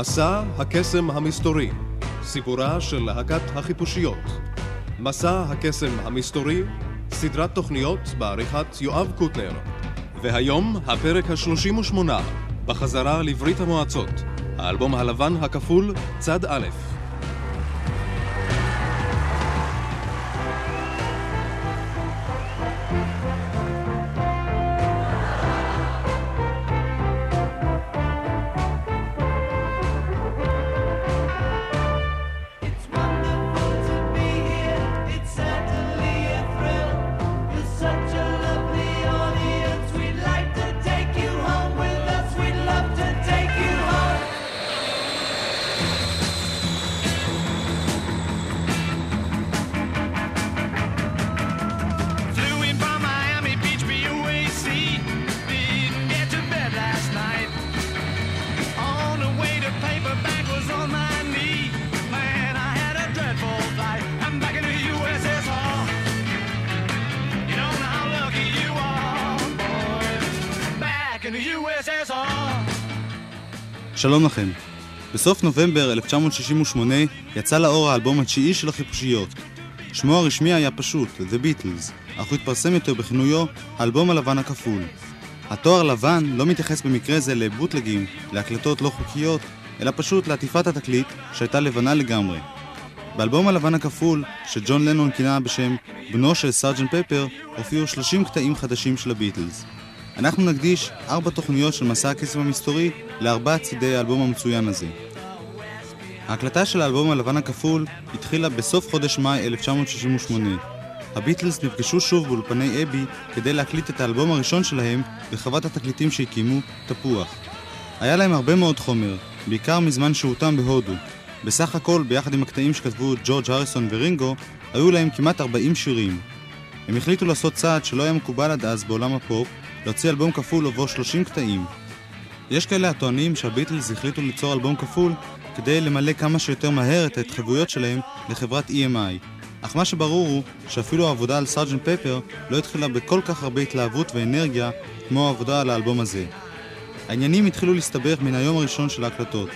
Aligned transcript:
מסע 0.00 0.42
הקסם 0.58 1.10
המסתורי, 1.10 1.70
סיפורה 2.22 2.80
של 2.80 3.02
להקת 3.02 3.40
החיפושיות. 3.54 4.18
מסע 4.98 5.42
הקסם 5.48 5.90
המסתורי, 6.04 6.62
סדרת 7.10 7.54
תוכניות 7.54 8.00
בעריכת 8.18 8.66
יואב 8.80 9.12
קוטנר. 9.18 9.52
והיום 10.22 10.76
הפרק 10.86 11.24
ה-38, 11.30 11.94
בחזרה 12.66 13.22
לברית 13.22 13.60
המועצות, 13.60 14.10
האלבום 14.58 14.94
הלבן 14.94 15.36
הכפול, 15.40 15.94
צד 16.18 16.44
א'. 16.44 16.68
שלום 74.00 74.24
לכם. 74.24 74.48
בסוף 75.14 75.42
נובמבר 75.42 75.92
1968 75.92 76.94
יצא 77.36 77.58
לאור 77.58 77.90
האלבום 77.90 78.20
התשיעי 78.20 78.54
של 78.54 78.68
החיפושיות. 78.68 79.28
שמו 79.92 80.16
הרשמי 80.16 80.52
היה 80.52 80.70
פשוט, 80.70 81.08
The 81.18 81.44
Beatles, 81.44 81.92
אך 82.16 82.26
הוא 82.26 82.34
התפרסם 82.34 82.74
יותר 82.74 82.94
בכינויו 82.94 83.44
האלבום 83.78 84.10
הלבן 84.10 84.38
הכפול. 84.38 84.82
התואר 85.50 85.82
לבן 85.82 86.24
לא 86.24 86.46
מתייחס 86.46 86.82
במקרה 86.82 87.20
זה 87.20 87.34
לבוטלגים, 87.34 88.06
להקלטות 88.32 88.82
לא 88.82 88.88
חוקיות, 88.88 89.40
אלא 89.80 89.92
פשוט 89.96 90.28
לעטיפת 90.28 90.66
התקליט 90.66 91.06
שהייתה 91.32 91.60
לבנה 91.60 91.94
לגמרי. 91.94 92.38
באלבום 93.16 93.48
הלבן 93.48 93.74
הכפול, 93.74 94.24
שג'ון 94.46 94.84
לנון 94.84 95.10
כינה 95.10 95.40
בשם 95.40 95.76
בנו 96.12 96.34
של 96.34 96.50
סארג'נט 96.50 96.94
פפר, 96.94 97.26
הופיעו 97.56 97.86
30 97.86 98.24
קטעים 98.24 98.56
חדשים 98.56 98.96
של 98.96 99.10
הביטלס. 99.10 99.64
אנחנו 100.18 100.52
נקדיש 100.52 100.90
ארבע 101.08 101.30
תוכניות 101.30 101.74
של 101.74 101.84
מסע 101.84 102.10
הקסם 102.10 102.40
המסתורי 102.40 102.90
לארבע 103.20 103.58
צידי 103.58 103.96
האלבום 103.96 104.22
המצוין 104.22 104.68
הזה. 104.68 104.86
ההקלטה 106.28 106.64
של 106.64 106.82
האלבום 106.82 107.10
הלבן 107.10 107.36
הכפול 107.36 107.86
התחילה 108.14 108.48
בסוף 108.48 108.90
חודש 108.90 109.18
מאי 109.18 109.46
1968. 109.46 110.56
הביטלס 111.16 111.62
נפגשו 111.62 112.00
שוב 112.00 112.26
באולפני 112.26 112.82
אבי 112.82 113.04
כדי 113.34 113.52
להקליט 113.52 113.90
את 113.90 114.00
האלבום 114.00 114.30
הראשון 114.30 114.64
שלהם 114.64 115.02
בחוות 115.32 115.64
התקליטים 115.64 116.10
שהקימו, 116.10 116.60
תפוח. 116.86 117.34
היה 118.00 118.16
להם 118.16 118.32
הרבה 118.32 118.54
מאוד 118.54 118.78
חומר, 118.78 119.16
בעיקר 119.46 119.80
מזמן 119.80 120.14
שהותם 120.14 120.56
בהודו. 120.56 120.92
בסך 121.44 121.74
הכל, 121.74 122.02
ביחד 122.08 122.34
עם 122.34 122.42
הקטעים 122.42 122.74
שכתבו 122.74 123.14
ג'ורג' 123.24 123.50
הריסון 123.50 123.88
ורינגו, 123.90 124.36
היו 124.74 124.90
להם 124.90 125.10
כמעט 125.10 125.40
40 125.40 125.74
שירים. 125.74 126.20
הם 126.88 126.96
החליטו 126.96 127.24
לעשות 127.24 127.54
צעד 127.54 127.84
שלא 127.84 128.02
היה 128.02 128.12
מקובל 128.12 128.50
עד 128.50 128.64
אז 128.64 128.84
בעולם 128.84 129.14
הפופ, 129.14 129.48
להוציא 129.84 130.10
אלבום 130.10 130.32
כפול 130.32 130.66
ובו 130.66 130.88
30 130.88 131.24
קטעים. 131.24 131.64
יש 132.50 132.66
כאלה 132.66 132.90
הטוענים 132.90 133.36
שהביטלס 133.36 133.90
החליטו 133.90 134.22
ליצור 134.22 134.52
אלבום 134.52 134.76
כפול 134.76 135.12
כדי 135.56 135.80
למלא 135.80 136.12
כמה 136.12 136.38
שיותר 136.38 136.70
מהר 136.70 137.06
את 137.06 137.18
ההתחייבויות 137.18 137.70
שלהם 137.70 138.00
לחברת 138.28 138.70
EMI. 138.70 139.26
אך 139.62 139.76
מה 139.76 139.84
שברור 139.84 140.28
הוא 140.28 140.42
שאפילו 140.68 141.08
העבודה 141.08 141.38
על 141.38 141.46
סארג'נט 141.46 141.88
פפר 141.88 142.20
לא 142.50 142.58
התחילה 142.58 142.88
בכל 142.88 143.20
כך 143.24 143.42
הרבה 143.42 143.60
התלהבות 143.60 144.12
ואנרגיה 144.14 144.70
כמו 145.08 145.26
העבודה 145.26 145.60
על 145.60 145.70
האלבום 145.70 146.00
הזה. 146.00 146.26
העניינים 147.08 147.46
התחילו 147.46 147.74
להסתבך 147.74 148.18
מן 148.20 148.34
היום 148.34 148.56
הראשון 148.56 148.88
של 148.88 149.04
ההקלטות. 149.04 149.48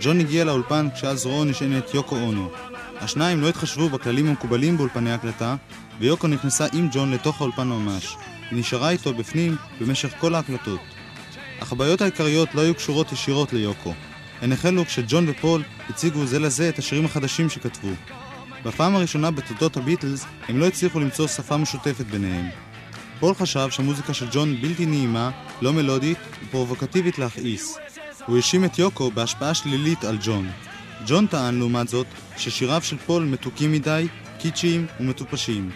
ג'ון 0.00 0.20
הגיע 0.20 0.44
לאולפן 0.44 0.88
כשעל 0.94 1.16
זרועו 1.16 1.44
נשענת 1.44 1.94
יוקו 1.94 2.16
אונו. 2.16 2.50
השניים 3.00 3.40
לא 3.40 3.48
התחשבו 3.48 3.88
בכללים 3.88 4.26
המקובלים 4.26 4.76
באולפני 4.76 5.12
הקלטה, 5.12 5.56
ויוקו 6.00 6.26
נכנסה 6.26 6.66
עם 6.72 6.88
ג'ון 6.92 7.10
לתוך 7.10 7.40
האולפן 7.40 7.68
ממש. 7.68 8.16
היא 8.50 8.58
נשארה 8.58 8.90
איתו 8.90 9.14
בפנים 9.14 9.56
במשך 9.80 10.12
כל 10.18 10.34
ההקלטות. 10.34 10.80
אך 11.62 11.72
הבעיות 11.72 12.00
העיקריות 12.00 12.54
לא 12.54 12.60
היו 12.60 12.74
קשורות 12.74 13.12
ישירות 13.12 13.52
ליוקו. 13.52 13.94
הן 14.40 14.52
החלו 14.52 14.84
כשג'ון 14.84 15.28
ופול 15.28 15.62
הציגו 15.88 16.26
זה 16.26 16.38
לזה 16.38 16.68
את 16.68 16.78
השירים 16.78 17.04
החדשים 17.04 17.48
שכתבו. 17.48 17.90
בפעם 18.64 18.96
הראשונה 18.96 19.30
בתולדות 19.30 19.76
הביטלס 19.76 20.26
הם 20.48 20.58
לא 20.58 20.66
הצליחו 20.66 21.00
למצוא 21.00 21.26
שפה 21.28 21.56
משותפת 21.56 22.06
ביניהם. 22.06 22.46
פול 23.20 23.34
חשב 23.34 23.68
שהמוזיקה 23.70 24.14
של 24.14 24.26
ג'ון 24.32 24.60
בלתי 24.60 24.86
נעימה, 24.86 25.30
לא 25.62 25.72
מלודית 25.72 26.18
ופרובוקטיבית 26.44 27.18
להכעיס. 27.18 27.78
הוא 28.26 28.36
האשים 28.36 28.64
את 28.64 28.78
יוקו 28.78 29.10
בהשפעה 29.10 29.54
שלילית 29.54 30.04
על 30.04 30.18
ג'ון. 30.22 30.50
ג'ון 31.06 31.26
טען 31.26 31.58
לעומת 31.58 31.88
זאת 31.88 32.06
ששיריו 32.36 32.82
של 32.82 32.98
פול 32.98 33.24
מתוקים 33.24 33.72
מדי, 33.72 34.06
קיצ'יים 34.38 34.86
ומטופשים. 35.00 35.70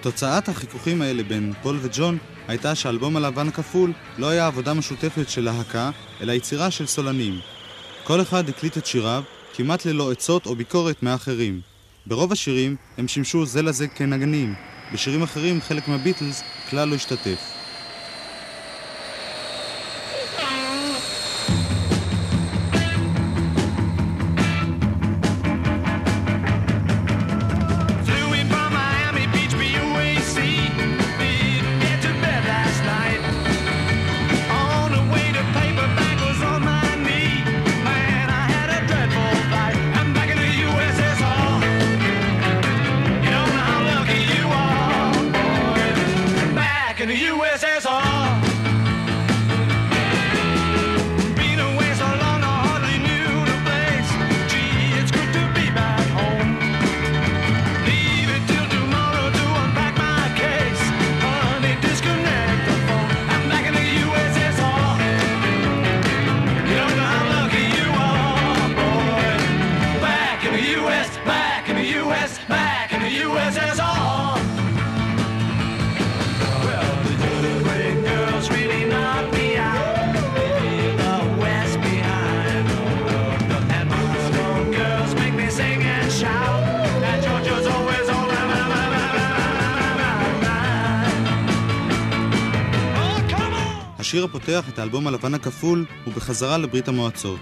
תוצאת 0.00 0.48
החיכוכים 0.48 1.02
האלה 1.02 1.22
בין 1.22 1.52
פול 1.62 1.78
וג'ון 1.82 2.18
הייתה 2.48 2.74
שהאלבום 2.74 3.16
הלבן 3.16 3.48
הכפול 3.48 3.92
לא 4.18 4.28
היה 4.28 4.46
עבודה 4.46 4.74
משותפת 4.74 5.28
של 5.28 5.44
להקה, 5.44 5.90
אלא 6.20 6.32
יצירה 6.32 6.70
של 6.70 6.86
סולנים. 6.86 7.40
כל 8.04 8.20
אחד 8.20 8.48
הקליט 8.48 8.78
את 8.78 8.86
שיריו 8.86 9.22
כמעט 9.54 9.84
ללא 9.84 10.10
עצות 10.10 10.46
או 10.46 10.56
ביקורת 10.56 11.02
מאחרים. 11.02 11.60
ברוב 12.06 12.32
השירים 12.32 12.76
הם 12.98 13.08
שימשו 13.08 13.46
זה 13.46 13.62
לזה 13.62 13.88
כנגנים, 13.88 14.54
בשירים 14.92 15.22
אחרים 15.22 15.60
חלק 15.60 15.88
מהביטלס 15.88 16.42
כלל 16.70 16.88
לא 16.88 16.94
השתתף. 16.94 17.55
השיר 94.16 94.24
הפותח 94.24 94.64
את 94.68 94.78
האלבום 94.78 95.06
הלבן 95.06 95.34
הכפול 95.34 95.84
הוא 96.04 96.14
בחזרה 96.14 96.58
לברית 96.58 96.88
המועצות. 96.88 97.40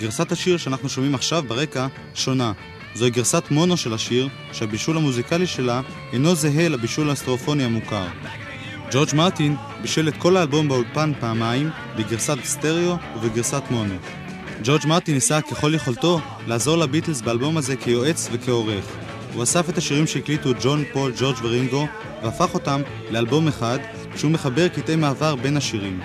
גרסת 0.00 0.32
השיר 0.32 0.56
שאנחנו 0.56 0.88
שומעים 0.88 1.14
עכשיו 1.14 1.42
ברקע 1.48 1.86
שונה. 2.14 2.52
זוהי 2.94 3.10
גרסת 3.10 3.44
מונו 3.50 3.76
של 3.76 3.94
השיר, 3.94 4.28
שהבישול 4.52 4.96
המוזיקלי 4.96 5.46
שלה 5.46 5.80
אינו 6.12 6.34
זהה 6.34 6.68
לבישול 6.68 7.10
הסטריאופוני 7.10 7.64
המוכר. 7.64 8.06
ג'ורג' 8.92 9.14
מרטין 9.14 9.56
בישל 9.82 10.08
את 10.08 10.16
כל 10.18 10.36
האלבום 10.36 10.68
באולפן 10.68 11.12
פעמיים, 11.20 11.70
בגרסת 11.96 12.38
סטריאו 12.44 12.96
ובגרסת 13.16 13.62
מונו. 13.70 13.96
ג'ורג' 14.64 14.86
מרטין 14.86 15.14
ניסה 15.14 15.40
ככל 15.40 15.74
יכולתו 15.74 16.20
לעזור 16.46 16.76
לביטלס 16.76 17.20
באלבום 17.20 17.56
הזה 17.56 17.76
כיועץ 17.76 18.28
וכעורך. 18.32 18.84
הוא 19.34 19.42
אסף 19.42 19.68
את 19.68 19.78
השירים 19.78 20.06
שהקליטו 20.06 20.50
ג'ון, 20.62 20.84
פול, 20.92 21.12
ג'ורג' 21.18 21.36
ורינגו 21.42 21.86
והפך 22.22 22.54
אותם 22.54 22.82
לאלבום 23.10 23.48
אחד 23.48 23.78
שהוא 24.16 24.30
מחבר 24.30 24.68
קטעי 24.68 24.96
מעבר 24.96 25.36
בין 25.36 25.56
השירים. 25.56 26.00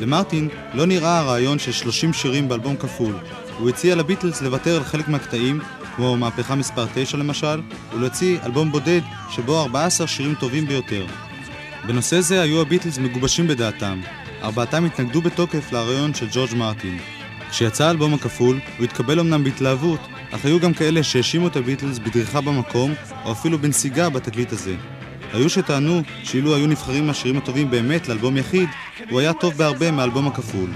למרטין 0.00 0.48
לא 0.74 0.86
נראה 0.86 1.18
הרעיון 1.18 1.58
של 1.58 1.72
30 1.72 2.12
שירים 2.12 2.48
באלבום 2.48 2.76
כפול. 2.76 3.14
הוא 3.58 3.68
הציע 3.68 3.94
לביטלס 3.94 4.42
לוותר 4.42 4.76
על 4.76 4.84
חלק 4.84 5.08
מהקטעים, 5.08 5.60
כמו 5.96 6.16
מהפכה 6.16 6.54
מספר 6.54 6.86
9 6.94 7.16
למשל, 7.16 7.60
ולהוציא 7.94 8.38
אלבום 8.44 8.72
בודד 8.72 9.00
שבו 9.30 9.60
14 9.60 10.06
שירים 10.06 10.34
טובים 10.34 10.66
ביותר. 10.66 11.06
בנושא 11.86 12.20
זה 12.20 12.42
היו 12.42 12.60
הביטלס 12.60 12.98
מגובשים 12.98 13.46
בדעתם. 13.48 14.00
ארבעתם 14.42 14.84
התנגדו 14.84 15.20
בתוקף 15.20 15.72
לרעיון 15.72 16.14
של 16.14 16.26
ג'ורג' 16.32 16.54
מרטין. 16.54 16.98
כשיצא 17.50 17.84
האלבום 17.84 18.14
הכפול, 18.14 18.60
הוא 18.78 18.84
התקבל 18.84 19.20
אמנם 19.20 19.44
בהתלהבות, 19.44 20.00
אך 20.30 20.44
היו 20.44 20.60
גם 20.60 20.74
כאלה 20.74 21.02
שהאשימו 21.02 21.46
את 21.46 21.56
הביטלס 21.56 21.98
בדריכה 21.98 22.40
במקום, 22.40 22.94
או 23.24 23.32
אפילו 23.32 23.58
בנסיגה 23.58 24.08
בתקליט 24.08 24.52
הזה. 24.52 24.76
היו 25.32 25.50
שטענו 25.50 26.02
שאילו 26.24 26.54
היו 26.56 26.66
נבחרים 26.66 27.10
השירים 27.10 27.36
הטובים 27.38 27.70
באמת 27.70 28.08
לאלבום 28.08 28.36
יחיד, 28.36 28.68
הוא 29.10 29.20
היה 29.20 29.32
טוב 29.32 29.54
בהרבה 29.54 29.90
מהאלבום 29.90 30.26
הכפול. 30.26 30.70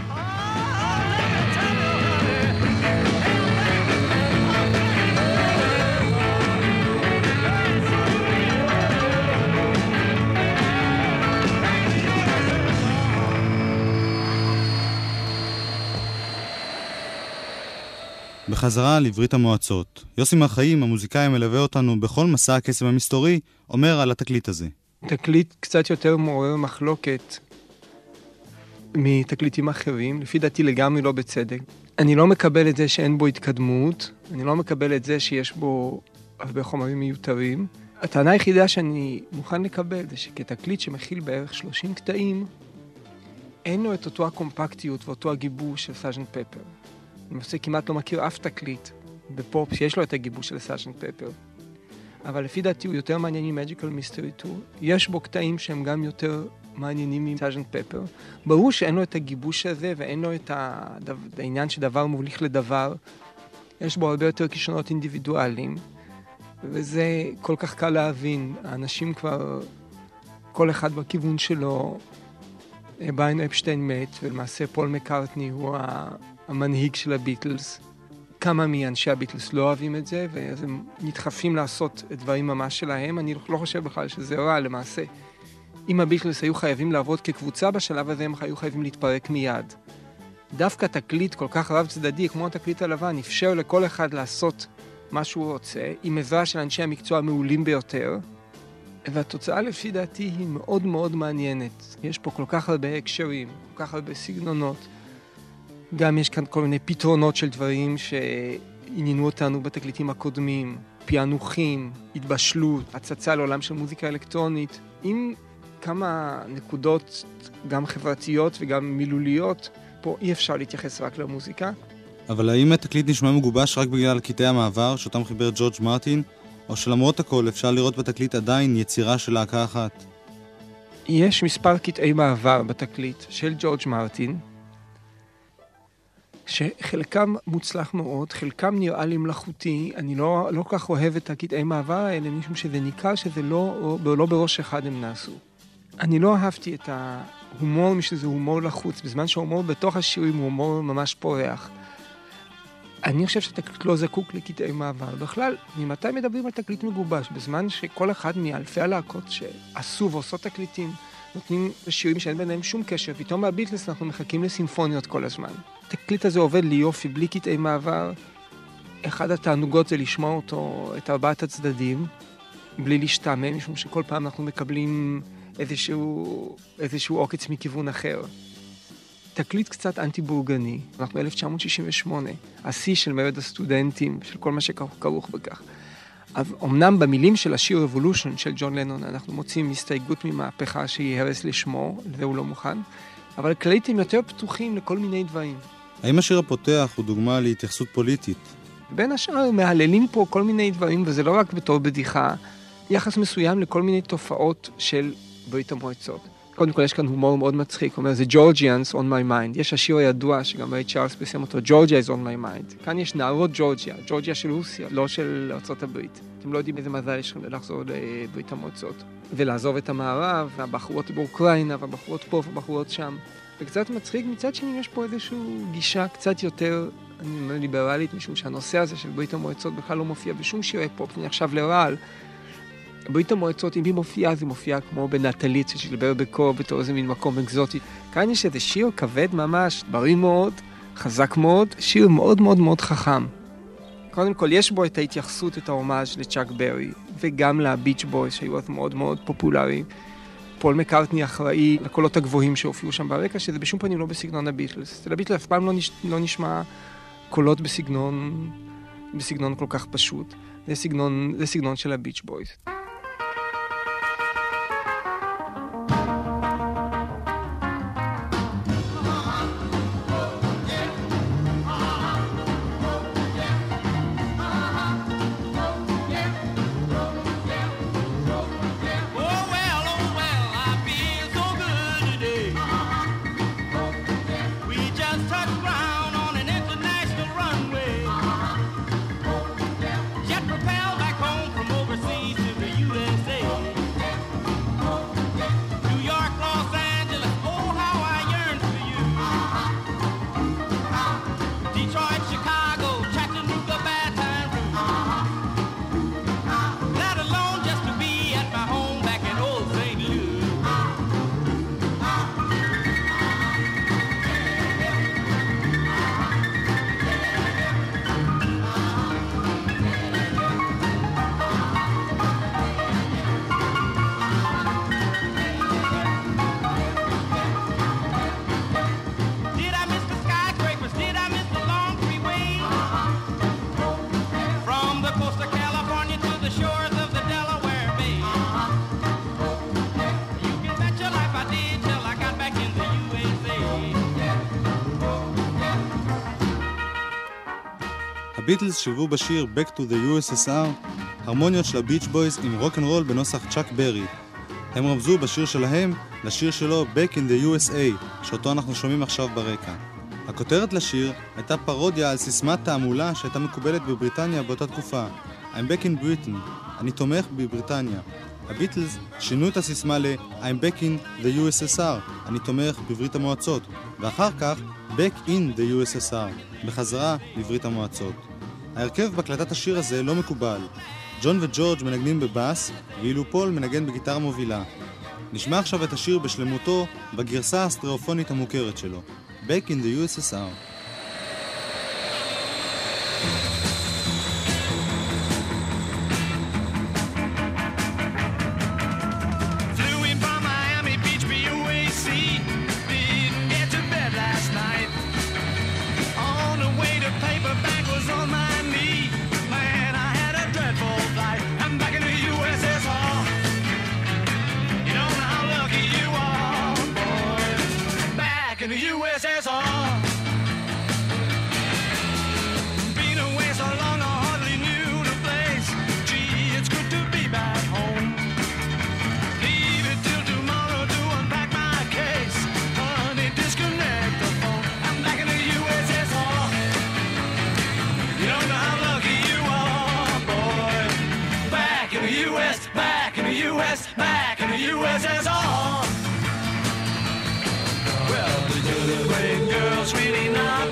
בחזרה 18.65 19.01
לברית 19.01 19.35
המועצות. 19.35 20.05
יוסי 20.19 20.37
מרחיים, 20.37 20.83
המוזיקאי 20.83 21.21
המלווה 21.23 21.61
אותנו 21.61 22.01
בכל 22.01 22.27
מסע 22.27 22.57
הקסם 22.57 22.87
המסתורי, 22.87 23.41
אומר 23.71 24.01
על 24.01 24.11
התקליט 24.11 24.49
הזה. 24.49 24.69
תקליט 25.07 25.55
קצת 25.61 25.91
יותר 25.91 26.17
מעורר 26.17 26.57
מחלוקת 26.57 27.37
מתקליטים 28.95 29.69
אחרים, 29.69 30.23
לפי 30.23 30.39
דעתי 30.39 30.63
לגמרי 30.63 31.03
לא 31.03 31.13
בצדק. 31.13 31.59
אני 31.99 32.15
לא 32.15 32.27
מקבל 32.27 32.69
את 32.69 32.77
זה 32.77 32.89
שאין 32.89 33.19
בו 33.19 33.27
התקדמות, 33.27 34.11
אני 34.33 34.45
לא 34.45 34.57
מקבל 34.57 34.97
את 34.97 35.05
זה 35.05 35.21
שיש 35.21 35.53
בו 35.53 36.01
הרבה 36.41 36.63
חומרים 36.63 37.01
מיותרים. 37.01 37.67
הטענה 38.01 38.31
היחידה 38.31 38.69
שאני 38.69 39.21
מוכן 39.33 39.63
לקבל 39.63 40.09
זה 40.11 40.17
שכתקליט 40.17 40.81
שמכיל 40.81 41.21
בערך 41.21 41.55
30 41.55 41.95
קטעים, 41.95 42.47
אין 43.65 43.83
לו 43.83 43.95
את 43.95 44.07
אותו 44.07 44.27
הקומפקטיות 44.27 45.09
ואותו 45.09 45.31
הגיבוש 45.31 45.85
של 45.85 45.95
סאז'נט 45.95 46.29
פפר. 46.31 46.61
למעשה 47.31 47.59
כמעט 47.59 47.89
לא 47.89 47.95
מכיר 47.95 48.27
אף 48.27 48.39
תקליט 48.39 48.89
בפופ 49.35 49.75
שיש 49.75 49.97
לו 49.97 50.03
את 50.03 50.13
הגיבוש 50.13 50.49
של 50.49 50.59
Sergeant 50.59 51.05
Pepper. 51.05 51.31
אבל 52.25 52.45
לפי 52.45 52.63
דעתי 52.63 52.89
הוא 52.89 52.97
יותר 52.97 53.19
מעניין 53.19 53.45
מ 53.45 53.50
Magical 53.50 53.89
Mystery 53.89 54.31
Tour. 54.33 54.61
יש 54.81 55.09
בו 55.09 55.21
קטעים 55.21 55.59
שהם 55.59 55.85
גם 55.85 56.05
יותר 56.05 56.47
מעניינים 56.75 57.25
מ 57.25 57.30
Sergeant 57.30 57.67
Pepper. 57.71 58.03
ברור 58.47 58.73
שאין 58.73 58.95
לו 58.95 59.03
את 59.03 59.15
הגיבוש 59.15 59.67
הזה 59.67 59.93
ואין 59.97 60.21
לו 60.21 60.35
את. 60.35 60.51
העניין 61.39 61.69
שדבר 61.69 62.07
מוליך 62.07 62.43
לדבר. 62.43 62.95
יש 63.81 63.97
בו 63.97 64.11
הרבה 64.11 64.27
יותר 64.27 64.49
כישרונות 64.49 64.91
אינדיבידואליים, 64.91 65.77
וזה 66.65 67.25
כל 67.41 67.55
כך 67.59 67.75
קל 67.75 67.91
להבין. 67.91 68.55
האנשים 68.65 69.15
כבר, 69.15 69.61
כל 70.53 70.71
אחד 70.71 70.93
בכיוון 70.93 71.39
שלו, 71.39 71.99
בריין 73.15 73.41
אפשטיין 73.41 73.89
מת, 73.89 74.09
ולמעשה 74.23 74.67
פול 74.67 74.89
מקארטני 74.89 75.49
הוא 75.49 75.77
המנהיג 76.49 76.95
של 76.95 77.13
הביטלס. 77.13 77.81
כמה 78.41 78.67
מאנשי 78.67 79.11
הביטלס 79.11 79.53
לא 79.53 79.63
אוהבים 79.63 79.97
את 79.97 80.07
זה, 80.07 80.27
ואז 80.33 80.63
הם 80.63 80.85
נדחפים 81.01 81.57
לעשות 81.57 82.03
דברים 82.11 82.47
ממש 82.47 82.79
שלהם. 82.79 83.19
אני 83.19 83.35
לא 83.49 83.59
חושב 83.59 83.85
בכלל 83.85 84.09
שזה 84.09 84.37
רע, 84.37 84.61
למעשה. 84.61 85.05
אם 85.89 86.01
הביטלס 86.01 86.43
היו 86.43 86.55
חייבים 86.55 86.93
לעבוד 86.93 87.21
כקבוצה 87.21 87.71
בשלב 87.71 88.11
הזה, 88.11 88.25
הם 88.25 88.35
היו 88.41 88.57
חייבים 88.57 88.83
להתפרק 88.83 89.31
מיד. 89.31 89.73
דווקא 90.57 90.87
תקליט 90.87 91.35
כל 91.35 91.49
כך 91.51 91.71
רב 91.71 91.87
צדדי, 91.87 92.29
כמו 92.29 92.47
התקליט 92.47 92.83
הלבן, 92.83 93.19
אפשר 93.19 93.55
לכל 93.55 93.87
אחד 93.87 94.15
לעשות 94.15 94.67
מה 95.11 95.25
שהוא 95.25 95.53
רוצה, 95.53 95.93
עם 96.03 96.19
עזרה 96.19 96.47
של 96.47 96.59
אנשי 96.59 96.83
המקצוע 96.83 97.19
המעולים 97.19 97.65
ביותר, 97.65 98.19
והתוצאה 99.13 99.63
לפי 99.63 99.91
דעתי 99.91 100.23
היא 100.23 100.47
מאוד 100.47 100.87
מאוד 100.87 101.17
מעניינת. 101.17 101.97
יש 102.03 102.19
פה 102.19 102.31
כל 102.31 102.45
כך 102.49 102.69
הרבה 102.69 102.97
הקשרים, 102.97 103.49
כל 103.49 103.85
כך 103.85 103.95
הרבה 103.95 104.15
סגנונות. 104.15 104.77
גם 105.97 106.19
יש 106.19 106.29
כאן 106.29 106.45
כל 106.51 106.63
מיני 106.63 106.79
פתרונות 106.79 107.37
של 107.37 107.49
דברים 107.49 107.97
שעניינו 107.99 109.25
אותנו 109.25 109.63
בתקליטים 109.63 110.11
הקודמים, 110.11 110.79
פענוחים, 111.07 111.91
התבשלות, 112.17 112.95
הצצה 112.95 113.35
לעולם 113.35 113.63
של 113.63 113.75
מוזיקה 113.75 114.09
אלקטרונית, 114.09 114.81
עם 115.03 115.35
כמה 115.83 116.39
נקודות 116.49 117.25
גם 117.69 117.87
חברתיות 117.87 118.59
וגם 118.61 118.99
מילוליות, 118.99 119.71
פה 120.01 120.17
אי 120.21 120.33
אפשר 120.33 120.57
להתייחס 120.57 121.01
רק 121.01 121.19
למוזיקה. 121.19 121.71
אבל 122.29 122.49
האם 122.49 122.73
התקליט 122.73 123.09
נשמע 123.09 123.31
מגובש 123.31 123.79
רק 123.79 123.89
בגלל 123.89 124.21
קטעי 124.21 124.47
המעבר 124.47 124.97
שאותם 124.97 125.25
חיבר 125.25 125.51
ג'ורג' 125.55 125.75
מרטין, 125.81 126.23
או 126.69 126.77
שלמרות 126.77 127.21
הכל 127.21 127.49
אפשר 127.49 127.71
לראות 127.71 127.99
בתקליט 127.99 128.35
עדיין 128.35 128.77
יצירה 128.77 129.19
של 129.19 129.33
להקה 129.33 129.65
אחת? 129.65 130.05
יש 131.09 131.43
מספר 131.43 131.79
קטעי 131.79 132.13
מעבר 132.13 132.63
בתקליט 132.63 133.25
של 133.29 133.55
ג'ורג' 133.59 133.81
מרטין, 133.87 134.39
שחלקם 136.47 137.35
מוצלח 137.47 137.95
מאוד, 137.95 138.33
חלקם 138.33 138.79
נראה 138.79 139.05
לי 139.05 139.17
מלאכותי, 139.17 139.93
אני 139.97 140.15
לא, 140.15 140.49
לא 140.53 140.63
כל 140.63 140.79
כך 140.79 140.89
אוהב 140.89 141.17
את 141.17 141.31
הקטעי 141.31 141.63
מעבר 141.63 141.95
האלה, 141.95 142.31
משום 142.31 142.55
שזה 142.55 142.81
ניכר 142.81 143.15
שזה 143.15 143.43
לא, 143.43 143.99
לא 144.05 144.27
בראש 144.27 144.61
אחד 144.61 144.87
הם 144.87 145.01
נעשו. 145.01 145.33
אני 146.01 146.19
לא 146.19 146.37
אהבתי 146.37 146.75
את 146.75 146.89
ההומור, 146.89 147.95
משזה 147.95 148.27
הומור 148.27 148.63
לחוץ, 148.63 149.01
בזמן 149.01 149.27
שההומור 149.27 149.63
בתוך 149.63 149.97
השירים 149.97 150.37
הוא 150.37 150.45
הומור 150.45 150.83
ממש 150.83 151.15
פורח. 151.15 151.71
אני 153.05 153.27
חושב 153.27 153.41
שהתקליט 153.41 153.85
לא 153.85 153.97
זקוק 153.97 154.35
לקטעי 154.35 154.73
מעבר. 154.73 155.15
בכלל, 155.19 155.57
ממתי 155.77 156.11
מדברים 156.11 156.47
על 156.47 156.53
תקליט 156.53 156.83
מגובש? 156.83 157.29
בזמן 157.35 157.69
שכל 157.69 158.11
אחד 158.11 158.39
מאלפי 158.39 158.81
הלהקות 158.81 159.25
שעשו 159.29 160.11
ועושות 160.11 160.41
תקליטים, 160.41 160.91
נותנים 161.35 161.71
שירים 161.89 162.19
שאין 162.19 162.39
ביניהם 162.39 162.63
שום 162.63 162.83
קשר, 162.87 163.15
פתאום 163.15 163.41
מהביטלס 163.41 163.89
אנחנו 163.89 164.07
מחכים 164.07 164.45
לסימפוניות 164.45 165.07
כל 165.07 165.25
הזמן. 165.25 165.53
התקליט 165.89 166.25
הזה 166.25 166.41
עובד 166.41 166.65
לי 166.65 166.75
יופי, 166.75 167.09
בלי 167.09 167.29
קטעי 167.29 167.57
מעבר. 167.57 168.13
אחד 169.03 169.31
התענוגות 169.31 169.89
זה 169.89 169.97
לשמוע 169.97 170.31
אותו, 170.31 170.93
את 170.97 171.11
ארבעת 171.11 171.43
הצדדים, 171.43 172.07
בלי 172.79 172.99
להשתעמם, 172.99 173.57
משום 173.57 173.77
שכל 173.77 174.03
פעם 174.07 174.27
אנחנו 174.27 174.45
מקבלים 174.45 175.21
איזשהו, 175.59 176.57
איזשהו 176.79 177.17
עוקץ 177.17 177.49
מכיוון 177.49 177.89
אחר. 177.89 178.23
תקליט 179.35 179.69
קצת 179.69 179.99
אנטי-בורגני, 179.99 180.81
אנחנו 181.01 181.21
ב-1968, 181.21 182.11
השיא 182.65 182.95
של 182.95 183.13
מרד 183.13 183.39
הסטודנטים, 183.39 184.19
של 184.23 184.39
כל 184.39 184.53
מה 184.53 184.61
שכרוך 184.61 185.31
בכך. 185.31 185.63
אמנם 186.65 186.99
במילים 186.99 187.37
של 187.37 187.55
השיר 187.55 187.79
רבולושן 187.79 188.37
של 188.37 188.53
ג'ון 188.57 188.75
לנון 188.75 189.05
אנחנו 189.05 189.33
מוצאים 189.33 189.71
הסתייגות 189.71 190.25
ממהפכה 190.25 190.89
שהיא 190.89 191.21
הרס 191.21 191.45
לשמו, 191.45 192.01
לזה 192.13 192.25
הוא 192.25 192.37
לא 192.37 192.45
מוכן, 192.45 192.79
אבל 193.39 193.55
כללית 193.55 193.89
הם 193.89 193.99
יותר 193.99 194.21
פתוחים 194.27 194.77
לכל 194.77 194.99
מיני 194.99 195.25
דברים. 195.25 195.57
האם 196.03 196.19
השיר 196.19 196.39
הפותח 196.39 196.93
הוא 196.97 197.05
דוגמה 197.05 197.41
להתייחסות 197.41 197.89
פוליטית? 197.93 198.39
בין 198.91 199.13
השאר 199.13 199.51
מהללים 199.51 200.07
פה 200.13 200.27
כל 200.31 200.43
מיני 200.43 200.71
דברים, 200.71 201.03
וזה 201.07 201.23
לא 201.23 201.37
רק 201.37 201.53
בתור 201.53 201.79
בדיחה, 201.79 202.35
יחס 202.91 203.17
מסוים 203.17 203.61
לכל 203.61 203.83
מיני 203.83 204.01
תופעות 204.01 204.71
של 204.79 205.13
ברית 205.51 205.73
המועצות. 205.73 206.21
קודם 206.55 206.73
כל 206.73 206.83
יש 206.83 206.93
כאן 206.93 207.07
הומור 207.07 207.39
מאוד 207.39 207.55
מצחיק, 207.55 207.93
הוא 207.93 208.03
אומר 208.03 208.15
זה 208.15 208.25
Georgians 208.25 208.95
on 208.95 208.97
my 208.97 209.31
mind. 209.31 209.59
יש 209.59 209.73
השיר 209.73 209.97
הידוע 209.97 210.45
שגם 210.45 210.75
ריי 210.75 210.85
צ'ארלס 210.85 211.15
פרסם 211.15 211.43
אותו, 211.43 211.59
Georgia 211.59 212.07
is 212.07 212.09
on 212.09 212.11
my 212.27 212.47
mind. 212.47 212.85
כאן 212.85 212.99
יש 212.99 213.15
נערות 213.15 213.51
ג'ורג'יה, 213.55 213.95
ג'ורג'יה 214.07 214.35
של 214.35 214.51
רוסיה, 214.51 214.89
לא 214.91 215.09
של 215.09 215.53
ארה"ב. 215.53 215.99
אתם 216.39 216.53
לא 216.53 216.59
יודעים 216.59 216.77
איזה 216.77 216.91
מזל 216.91 217.19
יש 217.19 217.31
לכם 217.31 217.41
לחזור 217.45 217.83
לברית 217.87 218.53
המועצות. 218.53 218.95
ולעזוב 219.33 219.77
את 219.77 219.89
המערב, 219.89 220.51
והבחורות 220.57 221.11
באוקראינה, 221.11 221.77
והבחורות 221.81 222.25
פה 222.25 222.43
והבחורות 222.47 222.91
שם. 222.91 223.17
וקצת 223.61 223.91
מצחיק, 223.91 224.27
מצד 224.27 224.55
שני 224.55 224.79
יש 224.79 224.89
פה 224.89 225.05
איזושהי 225.05 225.39
גישה 225.73 226.09
קצת 226.09 226.43
יותר 226.43 226.89
ליברלית, 227.51 228.15
משום 228.15 228.37
שהנושא 228.37 228.79
הזה 228.79 228.97
של 228.97 229.09
ברית 229.09 229.35
המועצות 229.35 229.75
בכלל 229.77 229.99
לא 229.99 230.05
מופיע 230.05 230.33
בשום 230.33 230.63
שירי 230.63 230.89
פופ, 230.97 231.19
אני 231.19 231.27
עכשיו 231.27 231.51
לרעל. 231.55 231.97
ברית 233.09 233.33
המועצות, 233.33 233.77
אם 233.77 233.85
היא 233.85 233.95
מופיעה, 233.95 234.33
אז 234.33 234.43
היא 234.43 234.49
מופיעה 234.49 234.81
כמו 234.81 235.09
בנטלית, 235.09 235.69
ששילבר 235.69 236.15
בקור 236.15 236.53
בתור 236.53 236.81
איזה 236.81 236.93
מין 236.93 237.07
מקום 237.07 237.39
אקזוטי. 237.39 237.79
כאן 238.13 238.31
יש 238.31 238.47
איזה 238.47 238.61
שיר 238.61 238.91
כבד 238.97 239.29
ממש, 239.33 239.85
בריא 239.91 240.15
מאוד, 240.15 240.53
חזק 240.97 241.37
מאוד, 241.37 241.75
שיר 241.79 242.09
מאוד 242.09 242.41
מאוד 242.41 242.59
מאוד 242.59 242.81
חכם. 242.81 243.27
קודם 244.11 244.35
כל, 244.35 244.53
יש 244.53 244.71
בו 244.71 244.85
את 244.85 244.99
ההתייחסות, 244.99 245.59
את 245.59 245.69
ההומאז' 245.69 246.19
לצ'אק 246.19 246.51
ברי, 246.51 246.91
וגם 247.21 247.61
לביץ' 247.61 248.05
בויז, 248.05 248.33
שהיו 248.33 248.59
אז 248.59 248.69
מאוד 248.69 248.95
מאוד 248.95 249.19
פופולריים. 249.25 249.85
פול 250.59 250.75
מקארטני 250.75 251.25
אחראי 251.25 251.79
לקולות 251.83 252.17
הגבוהים 252.17 252.57
שהופיעו 252.57 252.93
שם 252.93 253.09
ברקע, 253.09 253.39
שזה 253.39 253.59
בשום 253.59 253.81
פנים 253.81 253.99
לא 253.99 254.07
בסגנון 254.07 254.49
הביטלס. 254.49 255.01
אצל 255.01 255.13
הביטלס 255.13 255.37
אף 255.37 255.47
פעם 255.47 255.67
לא, 255.67 255.73
נש... 255.73 255.91
לא 256.05 256.19
נשמע 256.19 256.63
קולות 257.31 257.61
בסגנון, 257.61 258.51
בסגנון 259.15 259.55
כל 259.55 259.67
כך 259.69 259.87
פשוט. 259.87 260.35
זה 260.67 260.75
סגנון, 260.75 261.35
זה 261.39 261.47
סגנון 261.47 261.77
של 261.77 261.93
הביץ' 261.93 262.23
בויז. 262.25 262.49
הביטלס 348.55 348.79
שילבו 348.79 349.09
בשיר 349.09 349.47
Back 349.57 349.69
to 349.69 349.81
the 349.81 349.95
USSR 349.95 350.89
הרמוניות 351.25 351.65
של 351.65 351.79
הביץ' 351.79 352.07
בויז 352.07 352.39
עם 352.43 352.59
רוקנרול 352.59 353.03
בנוסח 353.03 353.39
צ'אק 353.51 353.73
ברי. 353.73 354.05
הם 354.75 354.87
רמזו 354.87 355.19
בשיר 355.19 355.47
שלהם 355.47 355.93
לשיר 356.25 356.51
שלו 356.51 356.85
Back 356.95 357.13
in 357.13 357.17
the 357.17 357.45
USA, 357.45 358.07
שאותו 358.23 358.53
אנחנו 358.53 358.75
שומעים 358.75 359.03
עכשיו 359.03 359.29
ברקע. 359.35 359.75
הכותרת 360.29 360.73
לשיר 360.73 361.13
הייתה 361.37 361.57
פרודיה 361.57 362.11
על 362.11 362.17
סיסמת 362.17 362.59
תעמולה 362.65 363.15
שהייתה 363.15 363.39
מקובלת 363.39 363.83
בבריטניה 363.83 364.43
באותה 364.43 364.67
תקופה 364.67 365.07
I'm 365.55 365.57
backing 365.71 366.03
Britain, 366.05 366.37
אני 366.81 366.91
תומך 366.93 367.25
בבריטניה. 367.37 368.01
הביטלס 368.51 368.97
שינו 369.19 369.49
את 369.49 369.57
הסיסמה 369.57 369.99
ל- 369.99 370.15
I'm 370.43 370.65
backing 370.65 371.23
the 371.25 371.27
USSR, 371.27 372.27
אני 372.27 372.39
תומך 372.39 372.79
בברית 372.91 373.15
המועצות, 373.15 373.63
ואחר 374.01 374.31
כך 374.41 374.59
Back 374.97 375.29
in 375.29 375.59
the 375.59 375.61
USSR, 375.61 376.67
בחזרה 376.67 377.17
לברית 377.37 377.65
המועצות. 377.65 378.34
ההרכב 378.77 379.15
בהקלטת 379.17 379.53
השיר 379.53 379.79
הזה 379.79 380.03
לא 380.03 380.15
מקובל. 380.15 380.61
ג'ון 381.23 381.39
וג'ורג' 381.41 381.83
מנגנים 381.83 382.21
בבאס, 382.21 382.71
ואילו 383.01 383.31
פול 383.31 383.51
מנגן 383.51 383.87
בגיטרה 383.87 384.19
מובילה. 384.19 384.63
נשמע 385.33 385.59
עכשיו 385.59 385.85
את 385.85 385.93
השיר 385.93 386.19
בשלמותו 386.19 386.87
בגרסה 387.15 387.63
האסטריאופונית 387.63 388.31
המוכרת 388.31 388.79
שלו, 388.79 389.03
Back 389.47 389.69
in 389.69 389.71
the 389.71 390.19
USSR. 390.19 390.74
USSR. 444.85 445.87
Well, 448.11 448.41
the 448.49 448.59
newlywed 448.69 449.51
girl's 449.51 449.95
really 449.95 450.29
nice. 450.29 450.64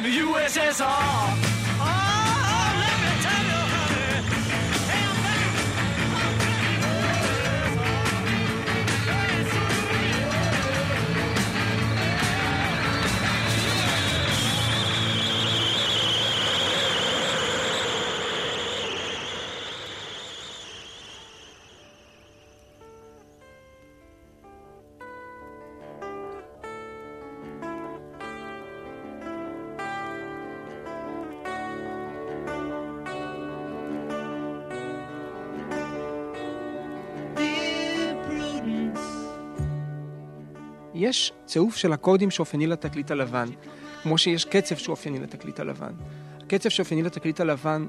in 0.00 0.04
the 0.04 0.18
USSR. 0.18 1.39
יש 41.00 41.32
צירוף 41.46 41.76
של 41.76 41.92
הקודים 41.92 42.30
שאופייני 42.30 42.66
לתקליט 42.66 43.10
הלבן, 43.10 43.46
כמו 44.02 44.18
שיש 44.18 44.44
קצב 44.44 44.76
שאופייני 44.76 45.18
לתקליט 45.18 45.60
הלבן. 45.60 45.92
הקצב 46.42 46.68
שאופייני 46.68 47.02
לתקליט 47.02 47.40
הלבן, 47.40 47.86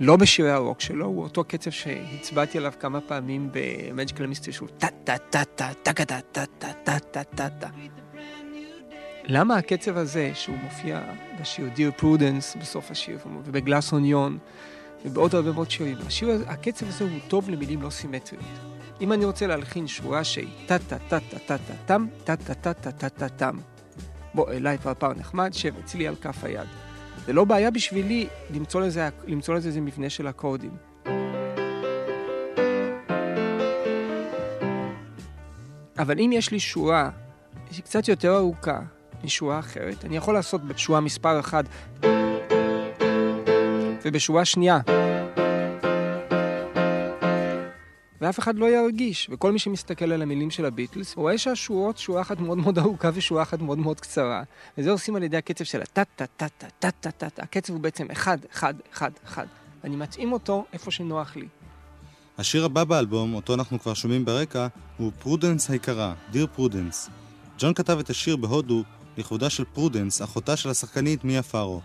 לא 0.00 0.16
בשירי 0.16 0.50
הרוק 0.50 0.80
שלו, 0.80 1.06
הוא 1.06 1.22
אותו 1.22 1.44
קצב 1.44 1.70
שהצבעתי 1.70 2.58
עליו 2.58 2.72
כמה 2.80 3.00
פעמים 3.00 3.50
במג'יקל 3.52 4.26
מיסטר, 4.26 4.52
שהוא 4.52 4.68
טה 4.78 4.86
טה 5.04 5.18
טה 5.18 5.44
טה 5.44 5.72
טה 5.82 5.92
טה 5.92 6.04
טה 6.04 6.20
טה 6.58 6.72
טה 6.84 6.98
טה 6.98 7.24
טה 7.24 7.48
טה 7.48 7.68
למה 9.24 9.56
הקצב 9.56 9.96
הזה, 9.96 10.30
שהוא 10.34 10.56
מופיע 10.56 11.00
בשיר 11.40 11.68
Dear 11.76 12.00
Prudence 12.00 12.58
בסוף 12.60 12.90
השיר, 12.90 13.18
ובגלאס 13.44 13.92
אוניון, 13.92 14.38
ובעוד 15.04 15.34
הרבה 15.34 15.52
מאוד 15.52 15.70
שירים, 15.70 15.96
השיר, 16.06 16.44
הקצב 16.46 16.88
הזה 16.88 17.04
הוא 17.04 17.18
טוב 17.28 17.50
למילים 17.50 17.82
לא 17.82 17.90
סימטריות. 17.90 18.44
אם 19.00 19.12
אני 19.12 19.24
רוצה 19.24 19.46
להלחין 19.46 19.86
שורה 19.86 20.24
שהיא 20.24 20.48
טה 20.66 20.78
טה 20.78 20.98
טה 20.98 21.20
טה 21.20 21.38
טה 21.38 21.58
טה 21.58 21.74
טם, 21.86 22.06
טה 22.24 22.36
טה 22.36 22.54
טה 22.54 22.72
טה 22.74 22.92
טה 22.92 23.08
טה 23.08 23.28
טם. 23.28 23.56
בוא 24.34 24.50
אליי 24.50 24.78
פרפר 24.78 25.14
נחמד, 25.14 25.54
שב 25.54 25.78
אצלי 25.84 26.08
על 26.08 26.14
כף 26.14 26.44
היד. 26.44 26.66
זה 27.26 27.32
לא 27.32 27.44
בעיה 27.44 27.70
בשבילי 27.70 28.26
למצוא 28.54 28.80
לזה, 28.80 29.08
למצוא 29.26 29.54
לזה 29.54 29.68
איזה 29.68 29.80
מבנה 29.80 30.10
של 30.10 30.28
אקורדים. 30.28 30.70
אבל 35.98 36.20
אם 36.20 36.30
יש 36.32 36.50
לי 36.50 36.60
שורה 36.60 37.10
שהיא 37.70 37.84
קצת 37.84 38.08
יותר 38.08 38.36
ארוכה 38.36 38.80
משורה 39.24 39.58
אחרת, 39.58 40.04
אני 40.04 40.16
יכול 40.16 40.34
לעשות 40.34 40.64
בשורה 40.64 41.00
מספר 41.00 41.40
1 41.40 41.64
ובשורה 44.04 44.44
שנייה. 44.44 44.78
ואף 48.20 48.38
אחד 48.38 48.58
לא 48.58 48.66
ירגיש, 48.66 49.28
וכל 49.32 49.52
מי 49.52 49.58
שמסתכל 49.58 50.12
על 50.12 50.22
המילים 50.22 50.50
של 50.50 50.64
הביטלס, 50.64 51.16
רואה 51.16 51.38
שהשורות, 51.38 51.98
שורה 51.98 52.20
אחת 52.20 52.40
מאוד 52.40 52.58
מאוד 52.58 52.78
ארוכה 52.78 53.10
ושורה 53.14 53.42
אחת 53.42 53.60
מאוד 53.60 53.78
מאוד 53.78 54.00
קצרה. 54.00 54.42
וזה 54.78 54.90
עושים 54.90 55.16
על 55.16 55.22
ידי 55.22 55.36
הקצב 55.36 55.64
של 55.64 55.82
הטה-טה-טה-טה-טה-טה-טה. 55.82 57.42
הקצב 57.42 57.72
הוא 57.72 57.80
בעצם 57.80 58.06
אחד, 58.10 58.38
אחד, 58.52 58.74
אחד, 58.92 59.10
אחד. 59.24 59.46
ואני 59.84 59.96
מתאים 59.96 60.32
אותו 60.32 60.64
איפה 60.72 60.90
שנוח 60.90 61.36
לי. 61.36 61.48
השיר 62.38 62.64
הבא 62.64 62.84
באלבום, 62.84 63.34
אותו 63.34 63.54
אנחנו 63.54 63.80
כבר 63.80 63.94
שומעים 63.94 64.24
ברקע, 64.24 64.66
הוא 64.96 65.12
פרודנס 65.18 65.70
היקרה, 65.70 66.14
Dear 66.30 66.46
Prudence. 66.54 67.10
ג'ון 67.58 67.74
כתב 67.74 67.98
את 67.98 68.10
השיר 68.10 68.36
בהודו 68.36 68.82
לכבודה 69.16 69.50
של 69.50 69.64
פרודנס, 69.64 70.22
אחותה 70.22 70.56
של 70.56 70.70
השחקנית 70.70 71.24
מיה 71.24 71.42
פארו. 71.42 71.80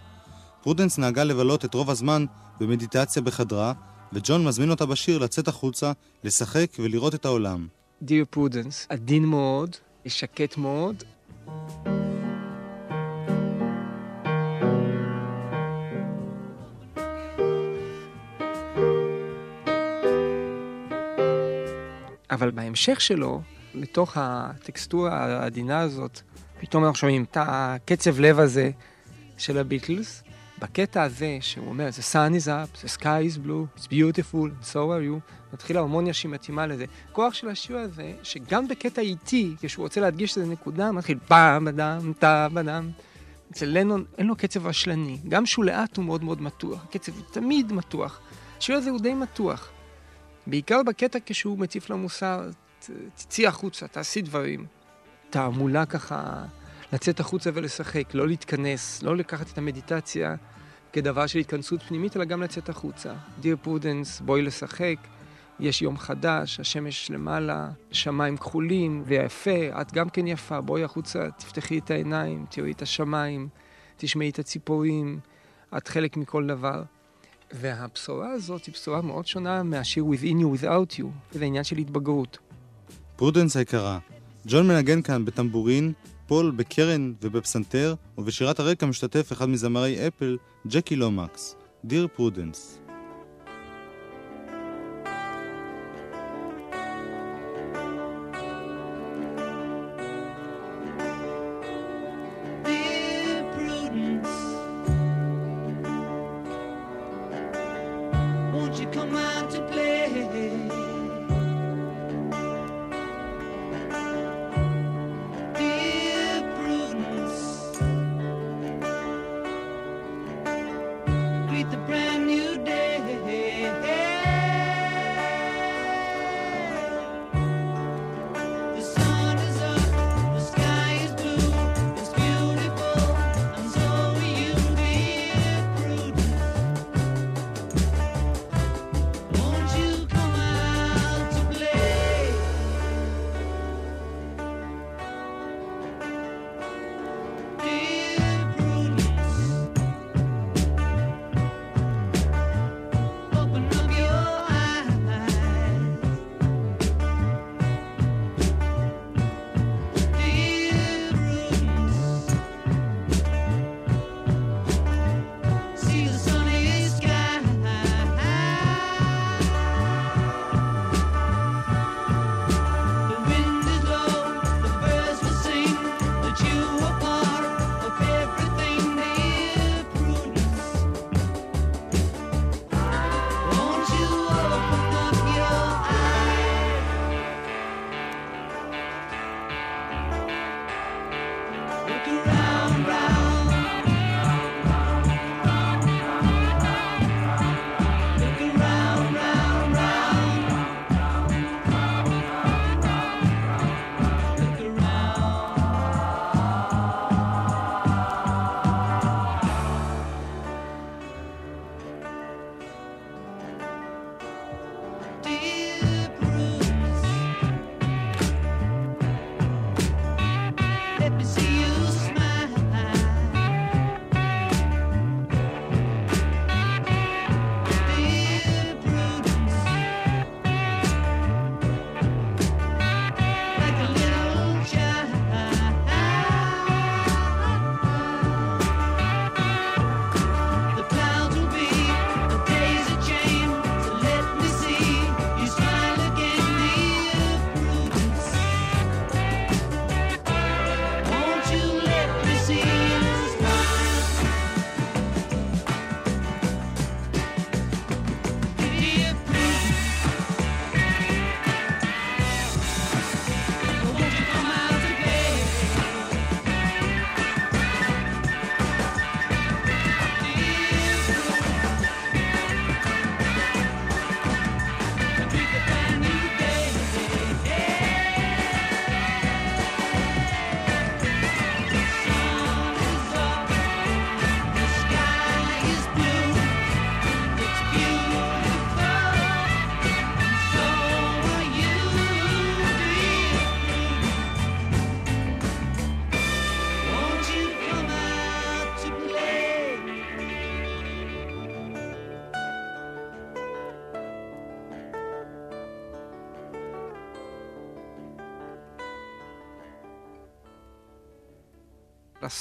פרודנס 0.61 0.97
נהגה 0.97 1.23
לבלות 1.23 1.65
את 1.65 1.73
רוב 1.73 1.89
הזמן 1.89 2.25
במדיטציה 2.59 3.21
בחדרה, 3.21 3.73
וג'ון 4.13 4.45
מזמין 4.45 4.69
אותה 4.69 4.85
בשיר 4.85 5.17
לצאת 5.17 5.47
החוצה, 5.47 5.91
לשחק 6.23 6.67
ולראות 6.79 7.15
את 7.15 7.25
העולם. 7.25 7.67
Dear 8.01 8.25
Prudence, 8.29 8.87
עדין 8.89 9.25
מאוד, 9.25 9.75
שקט 10.07 10.57
מאוד. 10.57 11.03
אבל 22.31 22.51
בהמשך 22.51 23.01
שלו, 23.01 23.41
לתוך 23.73 24.13
הטקסטורה 24.15 25.11
העדינה 25.11 25.79
הזאת, 25.79 26.21
פתאום 26.59 26.85
אנחנו 26.85 26.97
שומעים 26.97 27.23
את 27.23 27.37
הקצב 27.39 28.19
לב 28.19 28.39
הזה 28.39 28.71
של 29.37 29.57
הביטלס. 29.57 30.22
בקטע 30.63 31.03
הזה, 31.03 31.37
שהוא 31.41 31.67
אומר, 31.67 31.89
the 31.89 32.13
sun 32.13 32.43
is 32.43 32.47
up, 32.47 32.85
the 32.85 32.99
sky 32.99 33.03
is 33.03 33.45
blue, 33.47 33.79
it's 33.79 33.85
beautiful, 33.87 34.47
so 34.63 34.75
are 34.75 35.03
you, 35.09 35.19
מתחילה 35.53 35.79
הרמוניה 35.79 36.13
שהיא 36.13 36.31
מתאימה 36.31 36.67
לזה. 36.67 36.85
כוח 37.11 37.33
של 37.33 37.49
השיר 37.49 37.77
הזה, 37.77 38.13
שגם 38.23 38.67
בקטע 38.67 39.01
איטי, 39.01 39.55
כשהוא 39.61 39.83
רוצה 39.83 40.01
להדגיש 40.01 40.37
איזה 40.37 40.51
נקודה, 40.51 40.91
מתחיל 40.91 41.19
פעם 41.27 41.65
בדם, 41.65 42.13
טה 42.19 42.47
בדם. 42.53 42.91
אצל 43.51 43.65
לנון 43.65 44.05
אין 44.17 44.27
לו 44.27 44.35
קצב 44.35 44.67
רשלני, 44.67 45.17
גם 45.29 45.45
שהוא 45.45 45.65
לאט 45.65 45.97
הוא 45.97 46.05
מאוד 46.05 46.23
מאוד 46.23 46.41
מתוח, 46.41 46.83
הקצב 46.83 47.11
הוא 47.15 47.23
תמיד 47.31 47.73
מתוח. 47.73 48.19
השיר 48.57 48.75
הזה 48.75 48.89
הוא 48.89 48.99
די 48.99 49.13
מתוח. 49.13 49.71
בעיקר 50.47 50.83
בקטע 50.83 51.19
כשהוא 51.25 51.59
מטיף 51.59 51.89
למוסר, 51.89 52.49
"ת- 52.79 52.89
תצאי 53.15 53.47
החוצה, 53.47 53.87
תעשי 53.87 54.21
דברים. 54.21 54.65
תעמולה 55.29 55.85
ככה, 55.85 56.43
לצאת 56.93 57.19
החוצה 57.19 57.49
ולשחק, 57.53 58.13
לא 58.13 58.27
להתכנס, 58.27 59.03
לא 59.03 59.17
לקחת 59.17 59.49
את 59.49 59.57
המדיטציה 59.57 60.35
כדבר 60.93 61.27
של 61.27 61.39
התכנסות 61.39 61.83
פנימית, 61.83 62.17
אלא 62.17 62.25
גם 62.25 62.41
לצאת 62.41 62.69
החוצה. 62.69 63.13
Dear 63.39 63.57
Prudence, 63.61 64.21
בואי 64.21 64.41
לשחק, 64.41 64.95
יש 65.59 65.81
יום 65.81 65.97
חדש, 65.97 66.59
השמש 66.59 67.11
למעלה, 67.11 67.69
שמיים 67.91 68.37
כחולים 68.37 69.03
ויפה, 69.05 69.81
את 69.81 69.93
גם 69.93 70.09
כן 70.09 70.27
יפה, 70.27 70.61
בואי 70.61 70.83
החוצה, 70.83 71.31
תפתחי 71.37 71.77
את 71.77 71.91
העיניים, 71.91 72.45
תראי 72.49 72.71
את 72.71 72.81
השמיים, 72.81 73.47
תשמעי 73.97 74.29
את 74.29 74.39
הציפורים, 74.39 75.19
את 75.77 75.87
חלק 75.87 76.17
מכל 76.17 76.47
דבר. 76.47 76.83
והבשורה 77.51 78.31
הזאת 78.31 78.65
היא 78.65 78.73
בשורה 78.73 79.01
מאוד 79.01 79.27
שונה 79.27 79.63
מהשיר 79.63 80.05
Within 80.05 80.41
You 80.41 80.61
Without 80.61 80.99
You, 80.99 81.05
זה 81.31 81.45
עניין 81.45 81.63
של 81.63 81.77
התבגרות. 81.77 82.37
פרודנס 83.15 83.57
היקרה. 83.57 83.99
ג'ון 84.47 84.67
מנגן 84.67 85.01
כאן 85.01 85.25
בטמבורין, 85.25 85.93
פול 86.33 86.51
בקרן 86.51 87.13
ובפסנתר, 87.21 87.95
ובשירת 88.17 88.59
הרקע 88.59 88.85
משתתף 88.85 89.31
אחד 89.31 89.49
מזמרי 89.49 90.07
אפל, 90.07 90.37
ג'קי 90.67 90.95
לומקס. 90.95 91.55
Dear 91.85 92.07
Prudence. 92.15 92.82
Greet 121.53 121.69
the 121.69 121.77
brand 121.85 122.12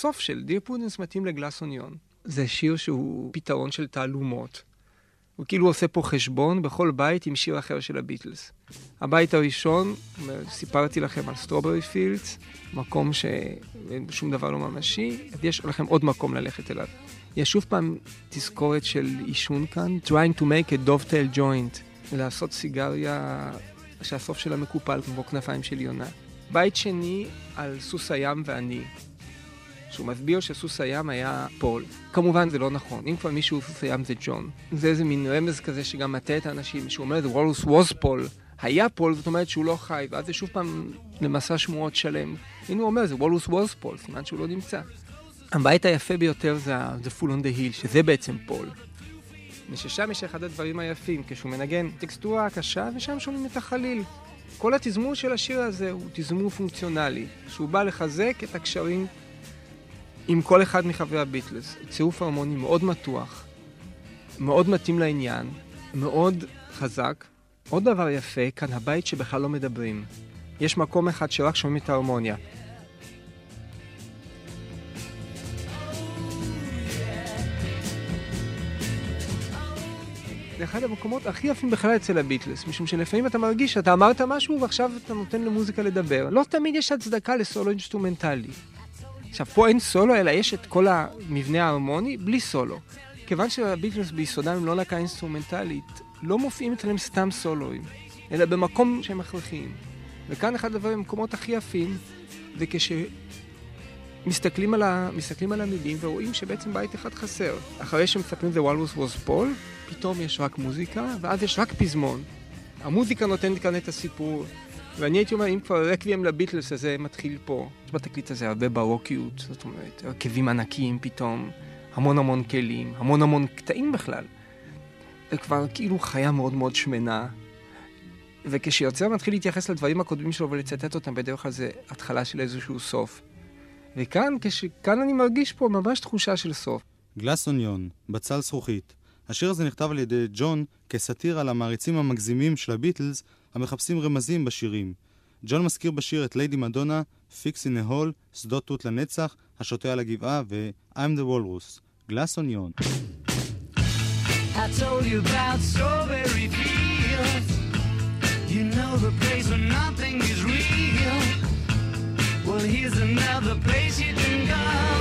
הסוף 0.02 0.20
של 0.20 0.42
Dear 0.42 0.60
Prudence 0.64 0.98
מתאים 0.98 1.26
ל 1.26 1.32
Glass 1.32 1.60
Onion. 1.62 1.96
זה 2.24 2.48
שיר 2.48 2.76
שהוא 2.76 3.30
פתרון 3.32 3.70
של 3.70 3.86
תעלומות. 3.86 4.62
הוא 5.36 5.46
כאילו 5.46 5.66
עושה 5.66 5.88
פה 5.88 6.02
חשבון 6.02 6.62
בכל 6.62 6.90
בית 6.90 7.26
עם 7.26 7.36
שיר 7.36 7.58
אחר 7.58 7.80
של 7.80 7.98
הביטלס. 7.98 8.52
הבית 9.00 9.34
הראשון, 9.34 9.94
סיפרתי 10.48 11.00
לכם 11.00 11.28
על 11.28 11.34
Strawberry 11.34 11.80
Fields, 11.80 12.38
מקום 12.74 13.12
שאין 13.12 14.06
שום 14.10 14.30
דבר 14.30 14.50
לא 14.50 14.58
ממשי, 14.58 15.18
אז 15.32 15.44
יש 15.44 15.64
לכם 15.64 15.86
עוד 15.86 16.04
מקום 16.04 16.34
ללכת 16.34 16.70
אליו. 16.70 16.86
יש 17.36 17.50
שוב 17.50 17.66
פעם 17.68 17.96
תזכורת 18.30 18.84
של 18.84 19.06
עישון 19.26 19.66
כאן, 19.66 19.98
trying 20.04 20.38
to 20.38 20.42
make 20.42 20.70
a 20.70 20.88
dovetail 20.88 21.36
joint, 21.36 21.78
לעשות 22.16 22.52
סיגריה 22.52 23.50
שהסוף 24.02 24.38
שלה 24.38 24.56
מקופל 24.56 25.02
כמו 25.02 25.26
כנפיים 25.26 25.62
של 25.62 25.80
יונה. 25.80 26.08
בית 26.52 26.76
שני 26.76 27.26
על 27.56 27.80
סוס 27.80 28.10
הים 28.10 28.42
ואני, 28.46 28.84
שהוא 29.92 30.06
מסביר 30.06 30.40
שסוס 30.40 30.80
הים 30.80 31.10
היה 31.10 31.46
פול. 31.58 31.84
כמובן 32.12 32.50
זה 32.50 32.58
לא 32.58 32.70
נכון, 32.70 33.04
אם 33.06 33.16
כבר 33.16 33.30
מישהו 33.30 33.60
סוס 33.60 33.82
הים 33.82 34.04
זה 34.04 34.14
ג'ון. 34.20 34.50
זה 34.72 34.88
איזה 34.88 35.04
מין 35.04 35.26
רמז 35.26 35.60
כזה 35.60 35.84
שגם 35.84 36.12
מטעה 36.12 36.36
את 36.36 36.46
האנשים, 36.46 36.90
שהוא 36.90 37.04
אומר, 37.04 37.20
The 37.24 37.36
Walrus 37.36 37.66
was 37.66 37.94
Paul. 38.00 38.28
היה 38.62 38.88
פול, 38.88 39.14
זאת 39.14 39.26
אומרת 39.26 39.48
שהוא 39.48 39.64
לא 39.64 39.76
חי, 39.76 40.06
ואז 40.10 40.26
זה 40.26 40.32
שוב 40.32 40.48
פעם 40.52 40.90
למסע 41.20 41.58
שמועות 41.58 41.96
שלם. 41.96 42.34
הנה 42.68 42.80
הוא 42.80 42.86
אומר, 42.86 43.04
The 43.04 43.20
Walrus 43.20 43.50
was 43.50 43.74
Paul, 43.80 43.98
סימן 43.98 44.24
שהוא 44.24 44.38
לא 44.38 44.46
נמצא. 44.46 44.80
הבית 45.52 45.84
היפה 45.84 46.16
ביותר 46.16 46.56
זה 46.56 46.76
The 46.86 47.20
Fool 47.20 47.26
on 47.26 47.42
the 47.42 47.58
Hill, 47.58 47.72
שזה 47.72 48.02
בעצם 48.02 48.36
פול. 48.46 48.66
וששם 49.70 50.10
יש 50.10 50.24
אחד 50.24 50.44
הדברים 50.44 50.78
היפים, 50.78 51.22
כשהוא 51.28 51.50
מנגן 51.50 51.90
טקסטורה 51.98 52.50
קשה, 52.50 52.88
ושם 52.96 53.20
שומעים 53.20 53.46
את 53.46 53.56
החליל. 53.56 54.02
כל 54.58 54.74
התזמור 54.74 55.14
של 55.14 55.32
השיר 55.32 55.60
הזה 55.60 55.90
הוא 55.90 56.02
תזמור 56.12 56.50
פונקציונלי, 56.50 57.26
שהוא 57.48 57.68
בא 57.68 57.82
לחזק 57.82 58.36
את 58.44 58.54
הקשרים 58.54 59.06
עם 60.28 60.42
כל 60.42 60.62
אחד 60.62 60.86
מחברי 60.86 61.20
הביטלס. 61.20 61.76
צירוף 61.90 62.22
הרמוני 62.22 62.56
מאוד 62.56 62.84
מתוח, 62.84 63.44
מאוד 64.38 64.68
מתאים 64.68 64.98
לעניין, 64.98 65.50
מאוד 65.94 66.44
חזק. 66.72 67.24
עוד 67.68 67.84
דבר 67.84 68.08
יפה, 68.08 68.50
כאן 68.56 68.72
הבית 68.72 69.06
שבכלל 69.06 69.40
לא 69.40 69.48
מדברים. 69.48 70.04
יש 70.60 70.76
מקום 70.76 71.08
אחד 71.08 71.30
שרק 71.30 71.56
שומעים 71.56 71.82
את 71.82 71.88
ההרמוניה. 71.88 72.36
זה 80.58 80.64
אחד 80.64 80.82
המקומות 80.82 81.26
הכי 81.26 81.46
יפים 81.46 81.70
בכלל 81.70 81.96
אצל 81.96 82.18
הביטלס, 82.18 82.66
משום 82.66 82.86
שלפעמים 82.86 83.26
אתה 83.26 83.38
מרגיש 83.38 83.72
שאתה 83.72 83.92
אמרת 83.92 84.20
משהו 84.20 84.60
ועכשיו 84.60 84.90
אתה 85.04 85.14
נותן 85.14 85.42
למוזיקה 85.42 85.82
לדבר. 85.82 86.28
לא 86.30 86.42
תמיד 86.48 86.74
יש 86.74 86.92
הצדקה 86.92 87.36
לסולו 87.36 87.70
אינסטרומנטלי. 87.70 88.48
עכשיו, 89.32 89.46
פה 89.46 89.68
אין 89.68 89.80
סולו, 89.80 90.14
אלא 90.14 90.30
יש 90.30 90.54
את 90.54 90.66
כל 90.66 90.86
המבנה 90.88 91.64
ההרמוני 91.64 92.16
בלי 92.16 92.40
סולו. 92.40 92.80
כיוון 93.26 93.50
שהביטלס 93.50 94.10
ביסודם 94.10 94.56
הם 94.56 94.66
לא 94.66 94.76
להקה 94.76 94.96
אינסטרומנטלית, 94.96 96.00
לא 96.22 96.38
מופיעים 96.38 96.72
אצלם 96.72 96.98
סתם 96.98 97.30
סולואים, 97.30 97.82
אלא 98.32 98.44
במקום 98.44 99.02
שהם 99.02 99.20
הכרחיים. 99.20 99.72
וכאן 100.28 100.54
אחד 100.54 100.74
הדברים, 100.74 100.98
המקומות 100.98 101.34
הכי 101.34 101.52
יפים, 101.52 101.96
זה 102.58 102.64
כשמסתכלים 104.26 104.74
על, 104.74 104.82
ה... 104.82 105.10
על 105.52 105.60
המילים 105.60 105.96
ורואים 106.00 106.34
שבעצם 106.34 106.72
בית 106.72 106.94
אחד 106.94 107.14
חסר. 107.14 107.54
אחרי 107.78 108.06
שמסתכלים 108.06 108.52
The 108.52 108.58
Walrus 108.58 108.98
was 108.98 109.28
Paul, 109.28 109.46
פתאום 109.90 110.20
יש 110.20 110.40
רק 110.40 110.58
מוזיקה, 110.58 111.14
ואז 111.20 111.42
יש 111.42 111.58
רק 111.58 111.72
פזמון. 111.72 112.22
המוזיקה 112.82 113.26
נותנת 113.26 113.58
כאן 113.58 113.76
את 113.76 113.88
הסיפור, 113.88 114.44
ואני 114.98 115.18
הייתי 115.18 115.34
אומר, 115.34 115.46
אם 115.46 115.60
כבר 115.60 115.90
רקוויאם 115.90 116.24
לביטלס 116.24 116.72
הזה 116.72 116.96
מתחיל 116.98 117.38
פה, 117.44 117.68
יש 117.86 117.92
בתקליט 117.92 118.30
הזה 118.30 118.48
הרבה 118.48 118.68
ברוקיות, 118.68 119.38
זאת 119.38 119.64
אומרת, 119.64 120.02
הרכבים 120.04 120.48
ענקיים 120.48 120.98
פתאום, 121.02 121.50
המון 121.94 122.18
המון 122.18 122.44
כלים, 122.44 122.92
המון 122.96 123.22
המון 123.22 123.46
קטעים 123.46 123.92
בכלל. 123.92 124.24
זה 125.30 125.36
כבר 125.36 125.66
כאילו 125.74 125.98
חיה 125.98 126.32
מאוד 126.32 126.54
מאוד 126.54 126.74
שמנה, 126.76 127.28
וכשיוצר 128.44 129.08
מתחיל 129.08 129.34
להתייחס 129.34 129.68
לדברים 129.68 130.00
הקודמים 130.00 130.32
שלו 130.32 130.50
ולצטט 130.50 130.94
אותם, 130.94 131.14
בדרך 131.14 131.42
כלל 131.42 131.50
זה 131.50 131.70
התחלה 131.90 132.24
של 132.24 132.40
איזשהו 132.40 132.80
סוף. 132.80 133.22
וכאן, 133.96 134.36
כש... 134.40 134.64
כאן 134.82 135.00
אני 135.00 135.12
מרגיש 135.12 135.52
פה 135.52 135.68
ממש 135.68 136.00
תחושה 136.00 136.36
של 136.36 136.52
סוף. 136.52 136.82
Glass 137.18 137.48
Onion, 137.48 137.88
בצל 138.08 138.40
זכוכית. 138.40 138.94
השיר 139.28 139.50
הזה 139.50 139.64
נכתב 139.64 139.88
על 139.90 139.98
ידי 139.98 140.26
ג'ון 140.32 140.64
כסאטיר 140.88 141.38
על 141.38 141.48
המעריצים 141.48 141.96
המגזימים 141.96 142.56
של 142.56 142.72
הביטלס 142.72 143.22
המחפשים 143.54 144.00
רמזים 144.00 144.44
בשירים. 144.44 144.94
ג'ון 145.44 145.64
מזכיר 145.64 145.90
בשיר 145.90 146.24
את 146.24 146.36
Lady 146.36 146.56
Madonna, 146.56 147.02
Fixing 147.42 147.66
a 147.66 147.76
Hole, 147.76 148.12
שדות 148.32 148.66
תות 148.66 148.84
לנצח, 148.84 149.36
השוטה 149.60 149.92
על 149.92 149.98
הגבעה 149.98 150.42
ו-I'm 150.48 151.18
the 151.18 151.22
Walrus. 151.22 151.80
Glass 152.08 152.36
Onion. 152.36 152.72
Well, 162.46 162.66
here's 162.74 162.98
another 162.98 163.56
place 163.66 163.96
you 164.04 164.12
can 164.14 164.46
go. 164.52 164.91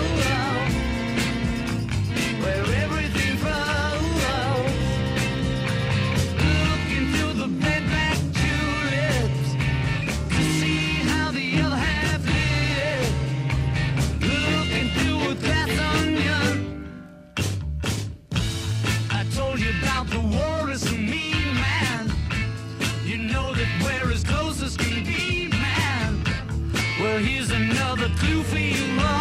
Clue 28.17 28.43
for 28.43 28.57
you 28.57 28.99
all. 28.99 29.20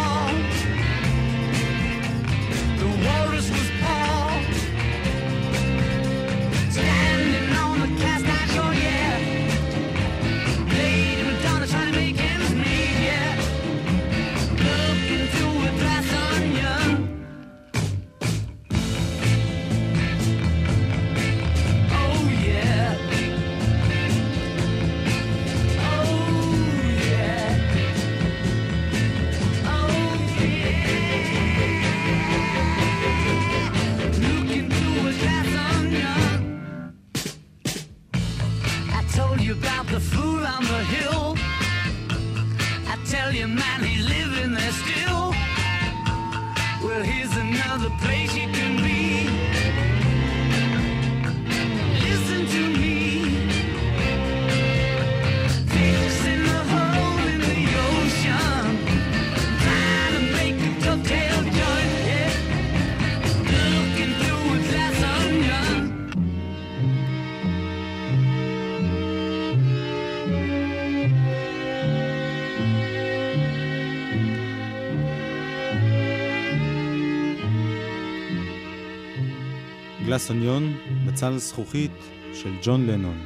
גלס 80.11 80.29
אוניון, 80.29 80.77
בצל 81.07 81.37
זכוכית 81.37 81.91
של 82.33 82.49
ג'ון 82.63 82.87
לנון. 82.87 83.17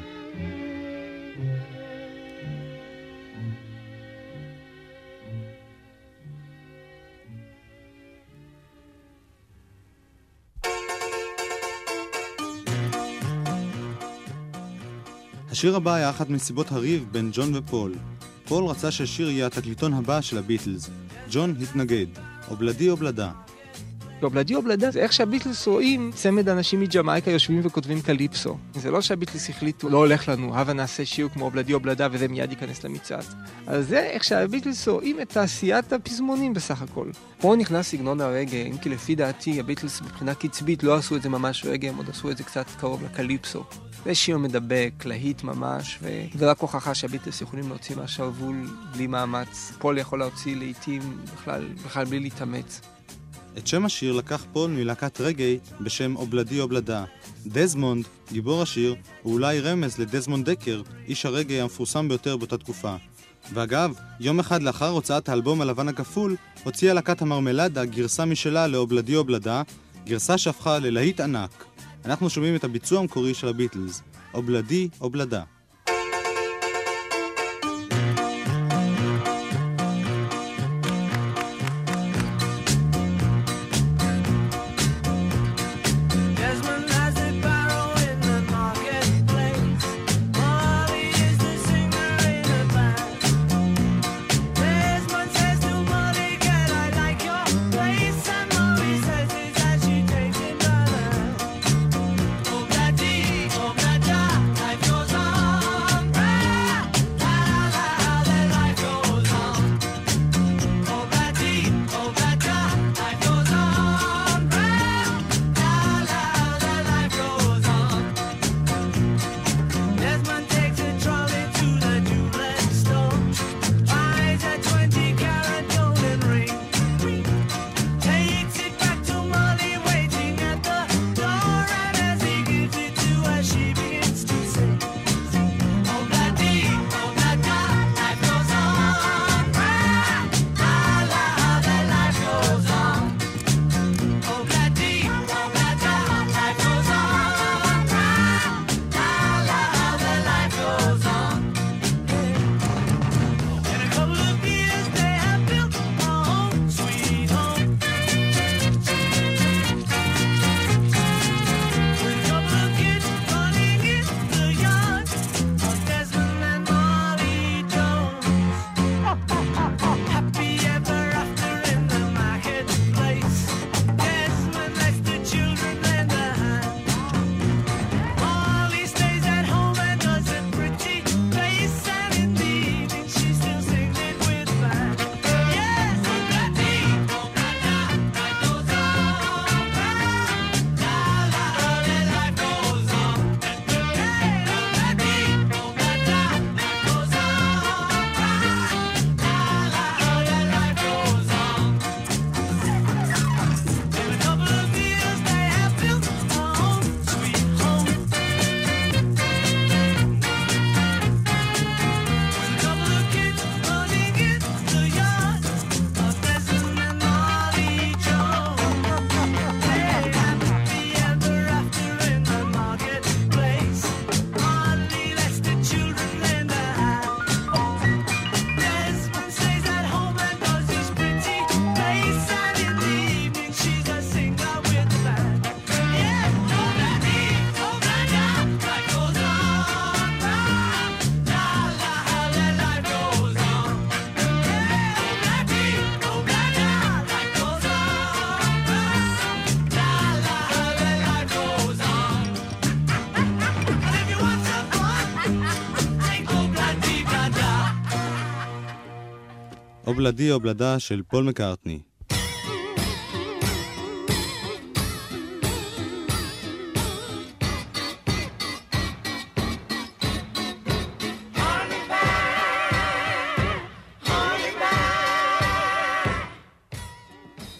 השיר 15.51 15.75
הבא 15.75 15.93
היה 15.93 16.09
אחת 16.09 16.29
מסיבות 16.29 16.71
הריב 16.71 17.07
בין 17.11 17.29
ג'ון 17.33 17.55
ופול. 17.55 17.95
פול 18.47 18.65
רצה 18.65 18.91
שהשיר 18.91 19.29
יהיה 19.29 19.47
התקליטון 19.47 19.93
הבא 19.93 20.21
של 20.21 20.37
הביטלס. 20.37 20.89
ג'ון 21.31 21.55
התנגד. 21.61 22.07
אובלדי 22.49 22.89
אובלדה. 22.89 23.31
אובלדי 24.23 24.55
אובלדה 24.55 24.91
זה 24.91 24.99
איך 24.99 25.13
שהביטלס 25.13 25.67
רואים 25.67 26.11
צמד 26.15 26.49
אנשים 26.49 26.79
מג'מייקה 26.79 27.31
יושבים 27.31 27.61
וכותבים 27.63 28.01
קליפסו. 28.01 28.57
זה 28.73 28.91
לא 28.91 29.01
שהביטלס 29.01 29.49
החליטו, 29.49 29.89
לא 29.89 29.97
הולך 29.97 30.29
לנו, 30.29 30.57
הבה 30.57 30.73
נעשה 30.73 31.05
שיר 31.05 31.29
כמו 31.29 31.45
אובלדי 31.45 31.73
אובלדה 31.73 32.07
וזה 32.11 32.27
מיד 32.27 32.51
ייכנס 32.51 32.83
למצעד. 32.83 33.25
אז 33.67 33.87
זה 33.87 33.99
איך 33.99 34.23
שהביטלס 34.23 34.87
רואים 34.87 35.21
את 35.21 35.29
תעשיית 35.29 35.93
הפזמונים 35.93 36.53
בסך 36.53 36.81
הכל. 36.81 37.07
פה 37.37 37.55
נכנס 37.57 37.87
סגנון 37.87 38.21
הרגאיי, 38.21 38.57
אם 38.57 38.77
כי 38.77 38.89
לפי 38.89 39.15
דעתי 39.15 39.59
הביטלס 39.59 40.01
מבחינה 40.01 40.35
קצבית 40.35 40.83
לא 40.83 40.95
עשו 40.95 41.15
את 41.15 41.21
זה 41.21 41.29
ממש 41.29 41.65
רגאיי, 41.65 41.89
הם 41.89 41.97
עוד 41.97 42.09
עשו 42.09 42.31
את 42.31 42.37
זה 42.37 42.43
קצת 42.43 42.65
קרוב 42.79 43.03
לקליפסו. 43.03 43.63
זה 44.05 44.15
שיר 44.15 44.37
מדבק, 44.37 45.05
להיט 45.05 45.43
ממש, 45.43 45.99
ו... 46.01 46.09
ורק 46.37 46.59
הוכחה 46.59 46.93
שהביטלס 46.93 47.41
יכולים 47.41 47.69
להוציא 47.69 47.95
מהשרוול 47.95 48.67
בלי 48.91 49.07
מאמץ. 49.07 49.71
פול 49.79 49.97
יכול 49.97 50.19
להוציא 50.19 50.55
לעיתים 50.55 51.01
בכלל, 51.33 51.67
בכלל 51.85 52.05
בלי 52.05 52.19
להתאמץ. 52.19 52.81
את 53.57 53.67
שם 53.67 53.85
השיר 53.85 54.13
לקח 54.13 54.45
פול 54.53 54.71
מלהקת 54.71 55.21
רגאיי 55.21 55.59
בשם 55.81 56.15
אובלדי 56.15 56.59
אובלדה. 56.59 57.03
דזמונד, 57.47 58.05
גיבור 58.31 58.61
השיר, 58.61 58.95
הוא 59.21 59.33
אולי 59.33 59.59
רמז 59.59 59.97
לדזמונד 59.97 60.49
דקר, 60.49 60.81
איש 61.07 61.25
הרגאיי 61.25 61.61
המפורסם 61.61 62.07
ביותר 62.07 62.37
באותה 62.37 62.57
תקופה. 62.57 62.95
ואגב, 63.53 63.93
יום 64.19 64.39
אחד 64.39 64.63
לאחר 64.63 64.89
הוצאת 64.89 65.29
האלבום 65.29 65.61
הלבן 65.61 65.87
הכפול, 65.87 66.35
הוציאה 66.63 66.93
להקת 66.93 67.21
המרמלדה 67.21 67.85
גרסה 67.85 68.25
משלה 68.25 68.67
לאובלדי 68.67 69.15
אובלדה, 69.15 69.61
גרסה 70.05 70.37
שהפכה 70.37 70.79
ללהיט 70.79 71.19
ענק. 71.19 71.65
אנחנו 72.05 72.29
שומעים 72.29 72.55
את 72.55 72.63
הביצוע 72.63 72.99
המקורי 72.99 73.33
של 73.33 73.47
הביטלס, 73.47 74.01
אובלדי 74.33 74.89
אובלדה. 75.01 75.43
אובלדי 259.95 260.31
אובלדה 260.31 260.79
של 260.79 261.01
פול 261.07 261.23
מקארטני. 261.23 261.79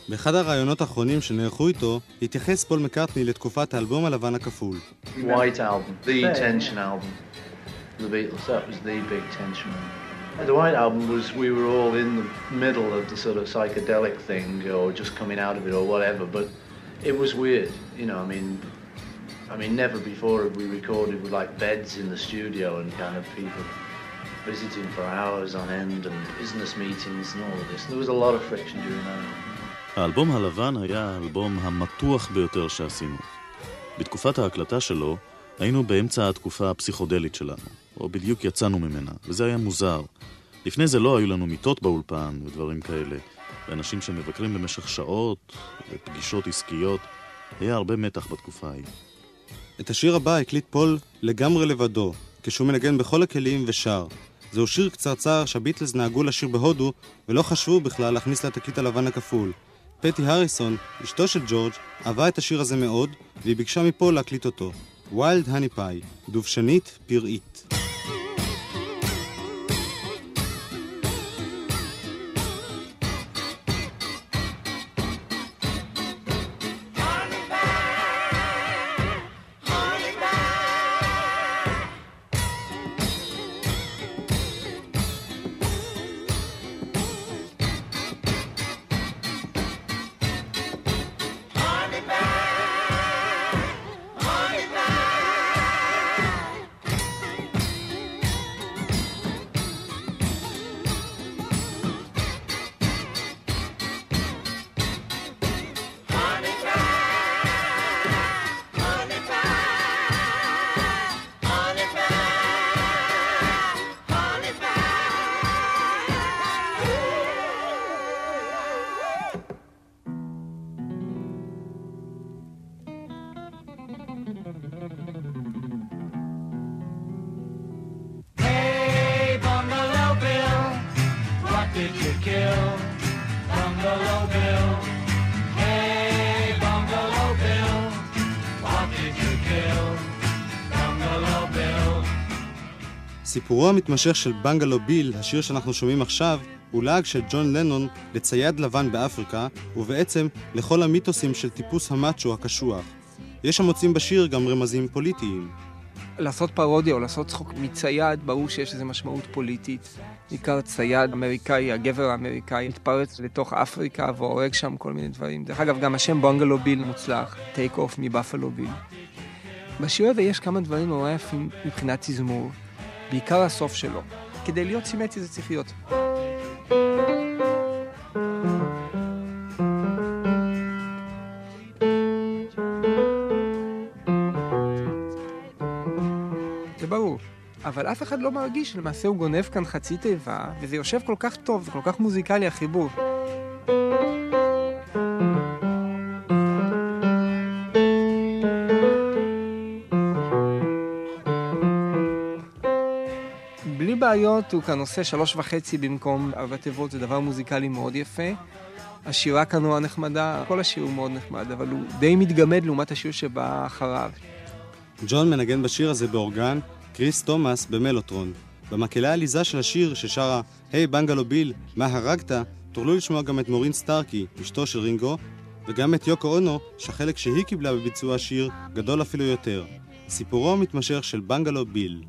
באחד 0.10 0.36
הראיונות 0.36 0.82
האחרונים 0.82 1.22
שנערכו 1.22 1.68
איתו, 1.68 2.00
התייחס 2.22 2.64
פול 2.64 2.80
מקארטני 2.80 3.24
לתקופת 3.24 3.74
האלבום 3.74 4.06
הלבן 4.06 4.36
הכפול. 4.36 4.78
White 5.18 5.60
album, 5.60 6.08
the 6.08 6.34
tension 6.36 6.78
album. 6.78 7.12
The 8.00 8.04
Beatles, 8.04 8.46
that 8.48 8.68
was 8.68 8.78
the 8.84 9.00
big 9.10 9.24
tension 9.38 9.70
one. 9.70 10.05
The 10.38 10.54
White 10.54 10.76
album 10.76 11.10
was 11.10 11.34
we 11.34 11.50
were 11.50 11.66
all 11.66 11.96
in 11.96 12.10
the 12.18 12.28
middle 12.52 12.94
of 12.94 13.10
the 13.10 13.18
sort 13.18 13.38
of 13.38 13.46
psychedelic 13.46 14.18
thing 14.30 14.70
or 14.70 14.92
just 14.92 15.16
coming 15.16 15.40
out 15.40 15.56
of 15.58 15.66
it 15.68 15.74
or 15.74 15.86
whatever, 15.94 16.26
but 16.26 16.48
it 17.04 17.18
was 17.18 17.34
weird, 17.34 17.72
you 17.98 18.06
know, 18.06 18.20
I 18.20 18.28
mean 18.34 18.48
I 19.50 19.56
mean 19.62 19.76
never 19.76 19.98
before 19.98 20.44
have 20.44 20.56
we 20.62 20.66
recorded 20.80 21.18
with 21.24 21.32
like 21.40 21.50
beds 21.58 21.98
in 21.98 22.10
the 22.10 22.18
studio 22.28 22.68
and 22.82 22.88
kind 23.04 23.16
of 23.18 23.26
people 23.36 23.64
visiting 24.46 24.88
for 24.96 25.04
hours 25.04 25.56
on 25.56 25.70
end 25.70 26.06
and 26.06 26.18
business 26.42 26.72
meetings 26.78 27.34
and 27.34 27.42
all 27.48 27.58
of 27.64 27.68
this. 27.72 27.82
There 27.86 28.02
was 28.04 28.10
a 28.16 28.20
lot 28.24 28.34
of 28.36 28.42
friction 28.44 28.78
during 28.86 29.06
that. 29.10 29.26
האלבום 29.96 30.32
הלבן 30.32 30.74
היה 30.78 31.10
האלבום 31.10 31.60
המתוח 31.62 32.30
ביותר 32.30 32.68
שעשינו. 32.68 33.18
בתקופת 34.00 34.40
ההקלטה 34.40 34.80
שלו 34.80 35.18
היינו 35.60 35.84
באמצע 35.84 36.30
התקופה 36.30 36.70
הפסיכודלית 36.70 37.36
שלנו, 37.36 37.70
או 38.00 38.10
בדיוק 38.10 38.46
יצאנו 38.46 38.80
ממנה, 38.80 39.12
וזה 39.28 39.46
היה 39.46 39.58
מוזר. 39.58 40.02
לפני 40.66 40.88
זה 40.88 41.00
לא 41.00 41.18
היו 41.18 41.28
לנו 41.28 41.48
מיטות 41.48 41.82
באולפן 41.82 42.40
ודברים 42.46 42.82
כאלה. 42.82 43.18
ואנשים 43.70 44.02
שמבקרים 44.02 44.54
במשך 44.54 44.90
שעות, 44.90 45.54
ופגישות 45.92 46.48
עסקיות. 46.48 47.00
היה 47.60 47.76
הרבה 47.76 47.96
מתח 47.96 48.32
בתקופה 48.32 48.70
ההיא. 48.70 48.84
את 49.80 49.90
השיר 49.90 50.16
הבא 50.16 50.38
הקליט 50.38 50.66
פול 50.70 50.98
לגמרי 51.22 51.66
לבדו, 51.66 52.14
כשהוא 52.44 52.68
מנגן 52.68 52.98
בכל 52.98 53.24
הכלים 53.24 53.64
ושר. 53.68 54.08
זהו 54.52 54.68
שיר 54.68 54.90
קצרצר 54.90 55.46
שהביטלס 55.46 55.96
נהגו 55.96 56.24
לשיר 56.24 56.50
בהודו, 56.50 56.94
ולא 57.30 57.42
חשבו 57.42 57.80
בכלל 57.80 58.14
להכניס 58.14 58.46
לתקליט 58.46 58.78
הלבן 58.78 59.08
הכפול. 59.08 59.52
פטי 60.02 60.26
הריסון, 60.26 60.78
אשתו 61.04 61.28
של 61.28 61.40
ג'ורג', 61.48 61.74
אהבה 62.06 62.28
את 62.28 62.38
השיר 62.38 62.62
הזה 62.62 62.76
מאוד, 62.76 63.10
והיא 63.44 63.56
ביקשה 63.56 63.84
מפול 63.84 64.14
להקליט 64.14 64.46
אותו. 64.46 64.72
ויילד 65.16 65.50
הני 65.50 65.70
פאי, 65.70 66.02
דובשנית 66.30 67.00
פראית. 67.08 67.85
סיפורו 143.56 143.70
המתמשך 143.70 144.16
של 144.16 144.32
בנגלו 144.32 144.80
ביל, 144.80 145.14
השיר 145.20 145.42
שאנחנו 145.42 145.74
שומעים 145.74 146.02
עכשיו, 146.02 146.40
הוא 146.72 146.84
לעג 146.84 147.06
של 147.06 147.22
ג'ון 147.30 147.54
לנון 147.54 147.88
לצייד 148.14 148.60
לבן 148.60 148.92
באפריקה, 148.92 149.48
ובעצם 149.78 150.28
לכל 150.56 150.84
המיתוסים 150.84 151.34
של 151.34 151.50
טיפוס 151.50 151.92
המאצ'ו 151.92 152.34
הקשוח. 152.34 152.86
יש 153.44 153.60
המוצאים 153.60 153.94
בשיר 153.94 154.28
גם 154.28 154.48
רמזים 154.48 154.88
פוליטיים. 154.88 155.50
לעשות 156.20 156.52
פרודיה 156.52 156.94
או 156.94 157.00
לעשות 157.00 157.28
צחוק 157.28 157.54
מצייד, 157.58 158.26
ברור 158.26 158.50
שיש 158.50 158.74
לזה 158.74 158.86
משמעות 158.86 159.24
פוליטית. 159.32 159.98
בעיקר 160.30 160.62
צייד 160.62 161.14
אמריקאי, 161.14 161.72
הגבר 161.72 162.10
האמריקאי, 162.10 162.68
מתפרץ 162.68 163.20
לתוך 163.20 163.54
אפריקה 163.54 164.12
והורג 164.18 164.54
שם 164.54 164.78
כל 164.78 164.94
מיני 164.94 165.08
דברים. 165.08 165.46
דרך 165.46 165.60
אגב, 165.60 165.80
גם 165.80 165.96
השם 165.96 166.22
בונגלו 166.22 166.60
ביל 166.60 166.84
מוצלח, 166.84 167.38
take 167.54 167.78
off 167.78 167.96
מבפלו 168.00 168.52
ביל. 168.52 168.70
בשיר 169.82 170.10
הזה 170.10 170.22
יש 170.22 170.40
כמה 170.40 170.62
דברים 170.62 170.88
נורא 170.88 171.12
יפים 171.12 171.50
מבחינת 171.66 172.02
תזמור, 172.02 172.52
בעיקר 173.12 173.42
הסוף 173.42 173.74
שלו. 173.74 174.02
כדי 174.46 174.66
להיות 174.66 174.86
סימטרי 174.86 175.22
זה 175.22 175.30
צריך 175.30 175.52
להיות. 175.52 175.74
זה 186.80 186.88
ברור. 186.88 187.18
אבל 187.66 187.88
אף 187.88 188.04
אחד 188.04 188.20
לא 188.20 188.32
מרגיש 188.32 188.72
שלמעשה 188.72 189.08
הוא 189.08 189.18
גונב 189.18 189.42
כאן 189.42 189.66
חצי 189.66 189.98
תיבה, 189.98 190.46
וזה 190.62 190.76
יושב 190.76 191.00
כל 191.06 191.16
כך 191.20 191.36
טוב, 191.36 191.64
זה 191.64 191.72
כל 191.72 191.82
כך 191.84 192.00
מוזיקלי 192.00 192.48
החיבור. 192.48 192.90
בלי 204.26 204.34
בעיות 204.34 204.54
הוא 204.54 204.62
כאן 204.62 204.80
עושה 204.80 205.04
שלוש 205.04 205.36
וחצי 205.36 205.78
במקום 205.78 206.32
ארבע 206.38 206.58
תיבות, 206.58 206.92
זה 206.92 207.00
דבר 207.00 207.20
מוזיקלי 207.20 207.68
מאוד 207.68 207.96
יפה. 207.96 208.24
השירה 209.06 209.46
כאן 209.46 209.62
נורא 209.62 209.80
נחמדה, 209.80 210.44
כל 210.48 210.60
השיר 210.60 210.84
הוא 210.84 210.94
מאוד 210.94 211.12
נחמד, 211.12 211.52
אבל 211.52 211.70
הוא 211.70 211.80
די 212.00 212.16
מתגמד 212.16 212.66
לעומת 212.66 212.92
השיר 212.92 213.12
שבא 213.12 213.66
אחריו. 213.66 214.12
ג'ון 215.08 215.30
מנגן 215.30 215.62
בשיר 215.62 215.90
הזה 215.90 216.08
באורגן, 216.08 216.60
קריס 216.94 217.24
תומאס 217.24 217.66
במלוטרון. 217.66 218.34
במקהלה 218.72 219.10
העליזה 219.10 219.44
של 219.44 219.60
השיר 219.60 219.94
ששרה 219.94 220.42
"היי 220.72 220.88
בנגלו 220.88 221.26
ביל, 221.26 221.54
מה 221.76 221.86
הרגת?" 221.86 222.32
תוכלו 222.72 222.96
לשמוע 222.96 223.22
גם 223.22 223.40
את 223.40 223.50
מורין 223.50 223.74
סטארקי, 223.74 224.26
אשתו 224.42 224.66
של 224.66 224.80
רינגו, 224.80 225.18
וגם 225.68 225.94
את 225.94 226.08
יוקו 226.08 226.28
אונו, 226.28 226.60
שהחלק 226.78 227.18
שהיא 227.18 227.44
קיבלה 227.44 227.74
בביצוע 227.74 228.16
השיר 228.16 228.50
גדול 228.74 229.02
אפילו 229.02 229.24
יותר. 229.24 229.66
סיפורו 230.10 230.54
המתמשך 230.54 231.04
של 231.04 231.20
בנגלו 231.20 231.66
ביל. 231.66 232.04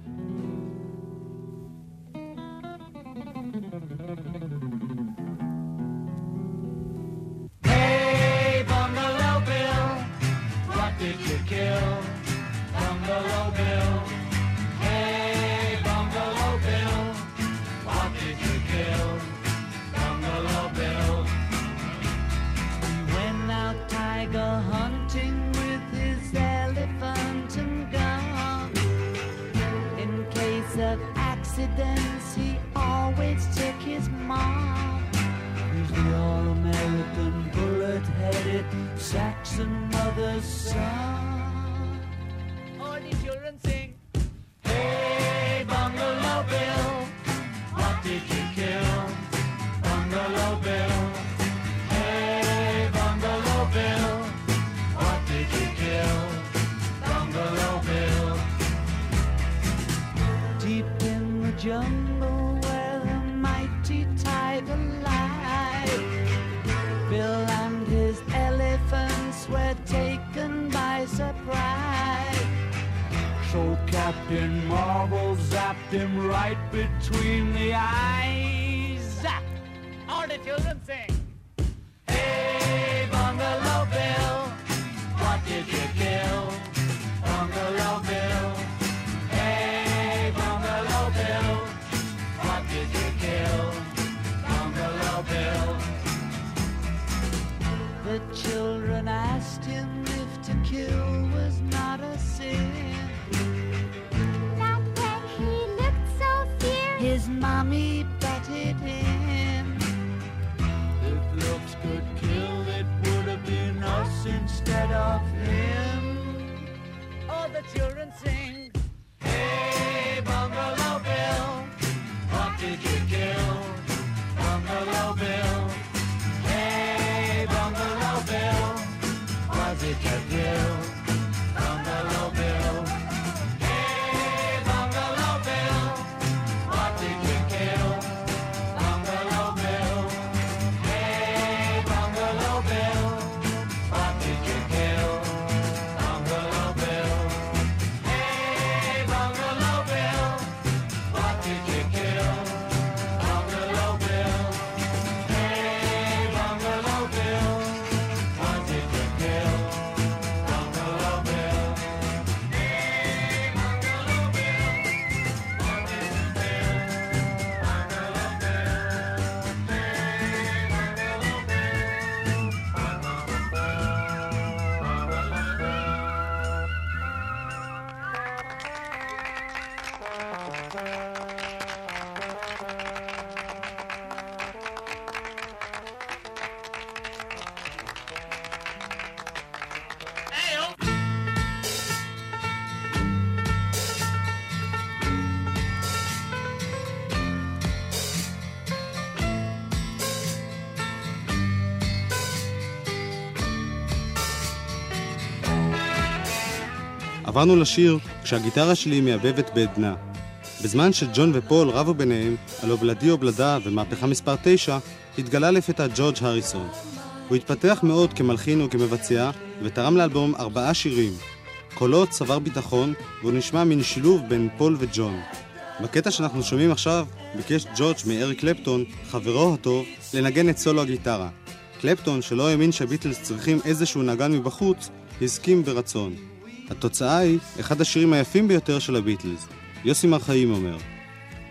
עברנו 207.36 207.56
לשיר 207.56 207.98
כשהגיטרה 208.22 208.74
שלי 208.74 209.00
מייבבת 209.00 209.50
בעדנה. 209.54 209.94
בזמן 210.64 210.92
שג'ון 210.92 211.30
ופול 211.34 211.70
רבו 211.70 211.94
ביניהם 211.94 212.36
על 212.62 212.70
אובלדי 212.70 213.10
אובלדה 213.10 213.58
ומהפכה 213.64 214.06
מספר 214.06 214.34
9, 214.42 214.78
התגלה 215.18 215.50
לפתע 215.50 215.86
ג'ורג' 215.96 216.16
הריסון. 216.20 216.68
הוא 217.28 217.36
התפתח 217.36 217.80
מאוד 217.82 218.12
כמלחין 218.12 218.60
וכמבצע, 218.60 219.30
ותרם 219.62 219.96
לאלבום 219.96 220.34
ארבעה 220.34 220.74
שירים. 220.74 221.12
קולו 221.74 222.10
צבר 222.10 222.38
ביטחון, 222.38 222.94
והוא 223.20 223.32
נשמע 223.32 223.64
מין 223.64 223.82
שילוב 223.82 224.22
בין 224.28 224.48
פול 224.56 224.76
וג'ון. 224.78 225.20
בקטע 225.80 226.10
שאנחנו 226.10 226.42
שומעים 226.42 226.70
עכשיו, 226.70 227.06
ביקש 227.34 227.66
ג'ורג' 227.76 227.96
מאריק 228.06 228.40
קלפטון, 228.40 228.84
חברו 229.10 229.54
הטוב, 229.54 229.86
לנגן 230.14 230.48
את 230.48 230.58
סולו 230.58 230.82
הגיטרה. 230.82 231.28
קלפטון, 231.80 232.22
שלא 232.22 232.48
האמין 232.48 232.72
שהביטלס 232.72 233.22
צריכים 233.22 233.58
איזשהו 233.64 234.02
נגן 234.02 234.32
מבחוץ, 234.32 234.90
הסכים 235.22 235.62
ברצון. 235.62 236.35
התוצאה 236.70 237.18
היא 237.18 237.38
אחד 237.60 237.80
השירים 237.80 238.12
היפים 238.12 238.48
ביותר 238.48 238.78
של 238.78 238.96
הביטלס. 238.96 239.46
יוסי 239.84 240.06
מר 240.06 240.18
חיים 240.18 240.52
אומר, 240.52 240.76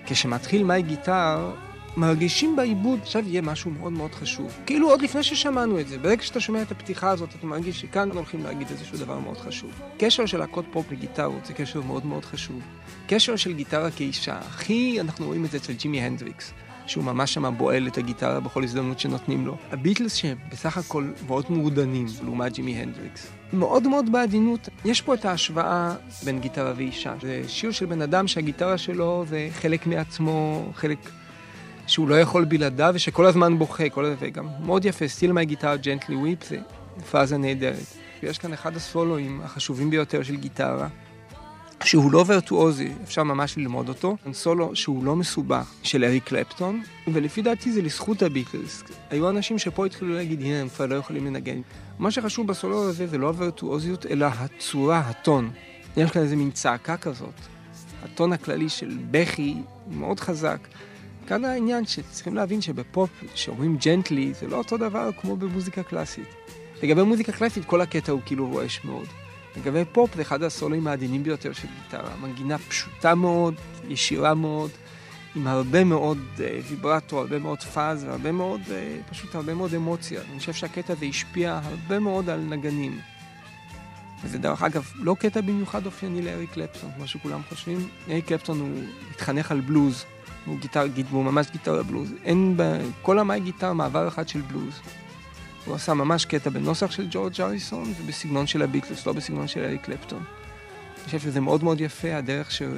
כשמתחיל 0.05 0.63
My 0.63 0.81
Guitar, 0.81 1.51
מרגישים 1.97 2.55
בעיבוד, 2.55 2.99
עכשיו 3.01 3.23
יהיה 3.27 3.41
משהו 3.41 3.71
מאוד 3.71 3.93
מאוד 3.93 4.15
חשוב. 4.15 4.57
כאילו 4.65 4.89
עוד 4.89 5.01
לפני 5.01 5.23
ששמענו 5.23 5.79
את 5.79 5.87
זה, 5.87 5.97
ברגע 5.97 6.23
שאתה 6.23 6.39
שומע 6.39 6.61
את 6.61 6.71
הפתיחה 6.71 7.09
הזאת, 7.09 7.29
אתה 7.39 7.47
מרגיש 7.47 7.81
שכאן 7.81 8.09
הולכים 8.11 8.43
להגיד 8.43 8.67
איזשהו 8.71 8.97
דבר 8.97 9.19
מאוד 9.19 9.37
חשוב. 9.37 9.71
קשר 9.97 10.25
של 10.25 10.37
להקות 10.37 10.65
פופ 10.71 10.91
לגיטרות 10.91 11.45
זה 11.45 11.53
קשר 11.53 11.81
מאוד 11.81 12.05
מאוד 12.05 12.25
חשוב. 12.25 12.61
קשר 13.07 13.35
של 13.35 13.53
גיטרה 13.53 13.91
כאישה, 13.91 14.37
הכי 14.37 15.01
אנחנו 15.01 15.25
רואים 15.25 15.45
את 15.45 15.51
זה 15.51 15.57
אצל 15.57 15.73
ג'ימי 15.73 16.01
הנדריקס. 16.01 16.53
שהוא 16.87 17.03
ממש 17.03 17.33
שם 17.33 17.57
בועל 17.57 17.87
את 17.87 17.97
הגיטרה 17.97 18.39
בכל 18.39 18.63
הזדמנות 18.63 18.99
שנותנים 18.99 19.45
לו. 19.45 19.57
הביטלס 19.71 20.13
שבסך 20.13 20.77
הכל 20.77 21.11
מאוד 21.27 21.45
מעודנים 21.49 22.05
לעומת 22.23 22.53
ג'ימי 22.53 22.75
הנדריקס. 22.75 23.27
מאוד 23.55 23.87
מאוד 23.87 24.11
בעדינות. 24.11 24.69
יש 24.85 25.01
פה 25.01 25.13
את 25.13 25.25
ההשוואה 25.25 25.95
בין 26.23 26.39
גיטרה 26.39 26.73
ואישה. 26.75 27.13
זה 27.21 27.41
שיר 27.47 27.71
של 27.71 27.85
בן 27.85 28.01
אדם 28.01 28.27
שהגיטרה 28.27 28.77
שלו 28.77 29.25
זה 29.27 29.47
חלק 29.51 29.87
מעצמו, 29.87 30.65
חלק 30.73 30.97
שהוא 31.87 32.07
לא 32.07 32.19
יכול 32.19 32.45
בלעדיו 32.45 32.91
ושכל 32.95 33.25
הזמן 33.25 33.59
בוכה, 33.59 33.89
כל 33.89 34.05
הזה, 34.05 34.15
וגם 34.19 34.47
מאוד 34.65 34.85
יפה, 34.85 35.07
סטיל 35.07 35.31
מי 35.31 35.45
גיטרה 35.45 35.75
ג'נטלי 35.75 36.15
וויפ 36.15 36.49
זה 36.49 36.57
פאזה 37.11 37.37
נהדרת. 37.37 37.85
ויש 38.23 38.37
כאן 38.37 38.53
אחד 38.53 38.75
הסולואים 38.75 39.41
החשובים 39.43 39.89
ביותר 39.89 40.23
של 40.23 40.35
גיטרה, 40.35 40.87
שהוא 41.83 42.11
לא 42.11 42.23
וירטואוזי, 42.27 42.91
אפשר 43.03 43.23
ממש 43.23 43.57
ללמוד 43.57 43.89
אותו. 43.89 44.17
סולו 44.33 44.75
שהוא 44.75 45.03
לא 45.03 45.15
מסובך, 45.15 45.71
של 45.83 46.03
אריק 46.03 46.23
קלפטון, 46.23 46.81
ולפי 47.07 47.41
דעתי 47.41 47.71
זה 47.71 47.81
לזכות 47.81 48.21
הביטלס. 48.21 48.83
היו 49.09 49.29
אנשים 49.29 49.59
שפה 49.59 49.85
התחילו 49.85 50.13
להגיד, 50.13 50.41
הנה, 50.41 50.61
הם 50.61 50.69
כבר 50.69 50.85
לא 50.85 50.95
יכולים 50.95 51.25
לנגן. 51.25 51.61
מה 51.99 52.11
שחשוב 52.11 52.47
בסולו 52.47 52.89
הזה 52.89 53.07
זה 53.07 53.17
לא 53.17 53.27
הווירטואוזיות, 53.27 54.05
אלא 54.05 54.25
הצורה, 54.25 54.99
הטון. 54.99 55.51
יש 55.97 56.11
כאן 56.11 56.21
איזה 56.21 56.35
מין 56.35 56.51
צעקה 56.51 56.97
כזאת. 56.97 57.33
הטון 58.03 58.33
הכללי 58.33 58.69
של 58.69 58.97
בכי 59.11 59.55
מאוד 59.91 60.19
חזק. 60.19 60.67
כאן 61.27 61.45
העניין 61.45 61.85
שצריכים 61.85 62.35
להבין 62.35 62.61
שבפופ, 62.61 63.09
שאומרים 63.35 63.77
ג'נטלי, 63.77 64.33
זה 64.33 64.47
לא 64.47 64.57
אותו 64.57 64.77
דבר 64.77 65.09
כמו 65.21 65.35
במוזיקה 65.35 65.83
קלאסית. 65.83 66.27
לגבי 66.83 67.03
מוזיקה 67.03 67.31
קלאסית, 67.31 67.65
כל 67.65 67.81
הקטע 67.81 68.11
הוא 68.11 68.21
כאילו 68.25 68.49
רועש 68.49 68.81
מאוד. 68.85 69.07
לגבי 69.57 69.83
פופ, 69.91 70.15
זה 70.15 70.21
אחד 70.21 70.43
הסולואים 70.43 70.87
העדינים 70.87 71.23
ביותר 71.23 71.53
של 71.53 71.67
גיטרה. 71.83 72.15
מנגינה 72.21 72.57
פשוטה 72.57 73.15
מאוד, 73.15 73.53
ישירה 73.87 74.33
מאוד, 74.33 74.71
עם 75.35 75.47
הרבה 75.47 75.83
מאוד 75.83 76.17
אה, 76.39 76.59
ויברטו, 76.69 77.19
הרבה 77.19 77.39
מאוד 77.39 77.59
פאז, 77.59 78.03
והרבה 78.03 78.31
מאוד, 78.31 78.61
אה, 78.71 78.97
פשוט 79.09 79.35
הרבה 79.35 79.53
מאוד 79.53 79.73
אמוציה. 79.73 80.21
אני 80.31 80.39
חושב 80.39 80.53
שהקטע 80.53 80.93
הזה 80.93 81.05
השפיע 81.05 81.59
הרבה 81.63 81.99
מאוד 81.99 82.29
על 82.29 82.39
נגנים. 82.39 82.99
וזה 84.23 84.37
דרך 84.37 84.63
אגב 84.63 84.91
לא 84.95 85.15
קטע 85.19 85.41
במיוחד 85.41 85.85
אופייני 85.85 86.21
לאריק 86.21 86.53
קלפטון, 86.53 86.91
כמו 86.95 87.07
שכולם 87.07 87.41
חושבים. 87.49 87.89
אריק 88.09 88.25
קלפטון 88.27 88.59
הוא 88.59 88.83
התחנך 89.11 89.51
על 89.51 89.61
בלוז, 89.61 90.05
הוא, 90.45 90.59
גיטר, 90.59 90.85
הוא 91.11 91.23
ממש 91.23 91.47
גיטרה 91.51 91.83
בלוז. 91.83 92.13
אין 92.23 92.53
בכל 92.57 93.19
המאי 93.19 93.39
גיטר 93.39 93.73
מעבר 93.73 94.07
אחד 94.07 94.27
של 94.27 94.41
בלוז. 94.41 94.79
הוא 95.65 95.75
עשה 95.75 95.93
ממש 95.93 96.25
קטע 96.25 96.49
בנוסח 96.49 96.91
של 96.91 97.07
ג'ורג' 97.11 97.41
אריסון 97.41 97.93
ובסגנון 97.97 98.47
של 98.47 98.61
הביטלס, 98.61 99.05
לא 99.05 99.13
בסגנון 99.13 99.47
של 99.47 99.63
אריק 99.63 99.81
קלפטון. 99.81 100.23
אני 100.95 101.05
חושב 101.05 101.19
שזה 101.19 101.41
מאוד 101.41 101.63
מאוד 101.63 101.81
יפה, 101.81 102.15
הדרך 102.15 102.51
שהוא 102.51 102.69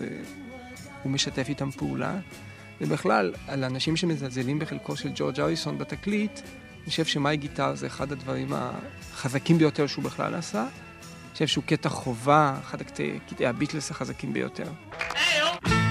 משתף 1.05 1.45
איתם 1.49 1.71
פעולה. 1.71 2.15
ובכלל, 2.81 3.33
על 3.47 3.63
אנשים 3.63 3.95
שמזלזלים 3.95 4.59
בחלקו 4.59 4.95
של 4.95 5.09
ג'ורג' 5.15 5.39
אריסון 5.39 5.77
בתקליט, 5.77 6.39
אני 6.83 6.89
חושב 6.89 7.05
שמאי 7.05 7.37
גיטר 7.37 7.75
זה 7.75 7.87
אחד 7.87 8.11
הדברים 8.11 8.53
החזקים 8.53 9.57
ביותר 9.57 9.87
שהוא 9.87 10.03
בכלל 10.03 10.35
עשה. 10.35 10.61
אני 10.61 11.33
חושב 11.33 11.47
שהוא 11.47 11.63
קטע 11.63 11.89
חובה, 11.89 12.55
אחד 12.61 12.81
הקטעי 12.81 13.19
קטעי 13.29 13.47
הביטלס 13.47 13.91
החזקים 13.91 14.33
ביותר. 14.33 14.67
Look 14.91 15.86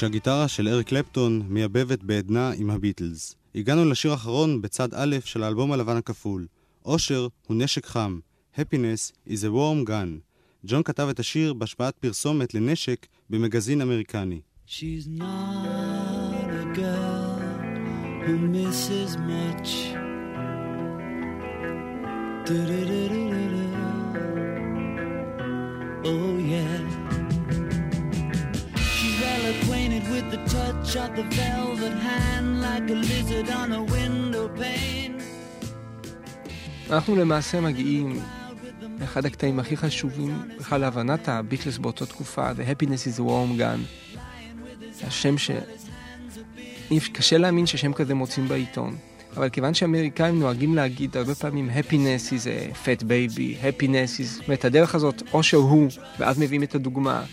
כשהגיטרה 0.00 0.48
של 0.48 0.68
אריק 0.68 0.88
קלפטון 0.88 1.42
מייבבת 1.48 2.02
בעדנה 2.02 2.52
עם 2.56 2.70
הביטלס. 2.70 3.34
הגענו 3.54 3.84
לשיר 3.84 4.10
האחרון 4.10 4.62
בצד 4.62 4.88
א' 4.94 5.16
של 5.24 5.42
האלבום 5.42 5.72
הלבן 5.72 5.96
הכפול. 5.96 6.46
אושר 6.84 7.28
הוא 7.46 7.56
נשק 7.56 7.86
חם. 7.86 8.18
Happiness 8.56 9.28
is 9.28 9.40
a 9.42 9.48
warm 9.48 9.88
gun. 9.88 10.20
ג'ון 10.66 10.82
כתב 10.82 11.06
את 11.10 11.20
השיר 11.20 11.52
בהשפעת 11.52 11.94
פרסומת 11.96 12.54
לנשק 12.54 13.06
במגזין 13.30 13.80
אמריקני. 13.80 14.40
She's 14.66 15.06
not 15.18 16.46
a 16.62 16.78
girl 16.78 17.40
who 18.24 18.34
misses 18.54 19.16
much. 19.16 19.70
Oh, 26.04 26.38
yeah. 26.52 27.79
With 30.20 30.32
the 30.36 30.44
touch 30.56 30.90
of 31.04 31.10
the 31.18 31.26
velvet 31.38 31.96
hand 32.08 32.48
like 32.66 32.86
a 32.94 32.98
lizard 33.08 33.48
on 33.60 33.68
a 33.72 33.82
window 33.94 34.60
pane. 34.60 35.22
אנחנו 36.90 37.16
למעשה 37.16 37.60
מגיעים 37.60 38.20
לאחד 39.00 39.26
הקטעים 39.26 39.60
הכי 39.60 39.76
חשובים 39.76 40.42
בכלל 40.58 40.80
להבנת 40.80 41.28
הביטלס 41.28 41.78
באותה 41.78 42.06
תקופה, 42.06 42.50
The 42.50 42.54
Happiness 42.54 43.06
is 43.06 43.18
a 43.18 43.22
Warm 43.22 43.60
Gun. 43.60 43.80
השם 45.06 45.38
ש... 45.38 45.50
קשה 47.12 47.38
להאמין 47.38 47.66
ששם 47.66 47.92
כזה 47.92 48.14
מוצאים 48.14 48.48
בעיתון. 48.48 48.96
אבל 49.36 49.48
כיוון 49.48 49.74
שאמריקאים 49.74 50.40
נוהגים 50.40 50.74
להגיד 50.74 51.16
הרבה 51.16 51.34
פעמים 51.34 51.70
happiness 51.70 52.30
is 52.30 52.44
a 52.44 52.74
fat 52.84 53.02
baby, 53.02 53.64
happiness 53.64 54.20
is... 54.20 54.24
זאת 54.24 54.44
אומרת, 54.46 54.64
הדרך 54.64 54.94
הזאת, 54.94 55.22
או 55.32 55.42
שהוא, 55.42 55.88
ואז 56.18 56.38
מביאים 56.38 56.62
את 56.62 56.74
הדוגמה. 56.74 57.24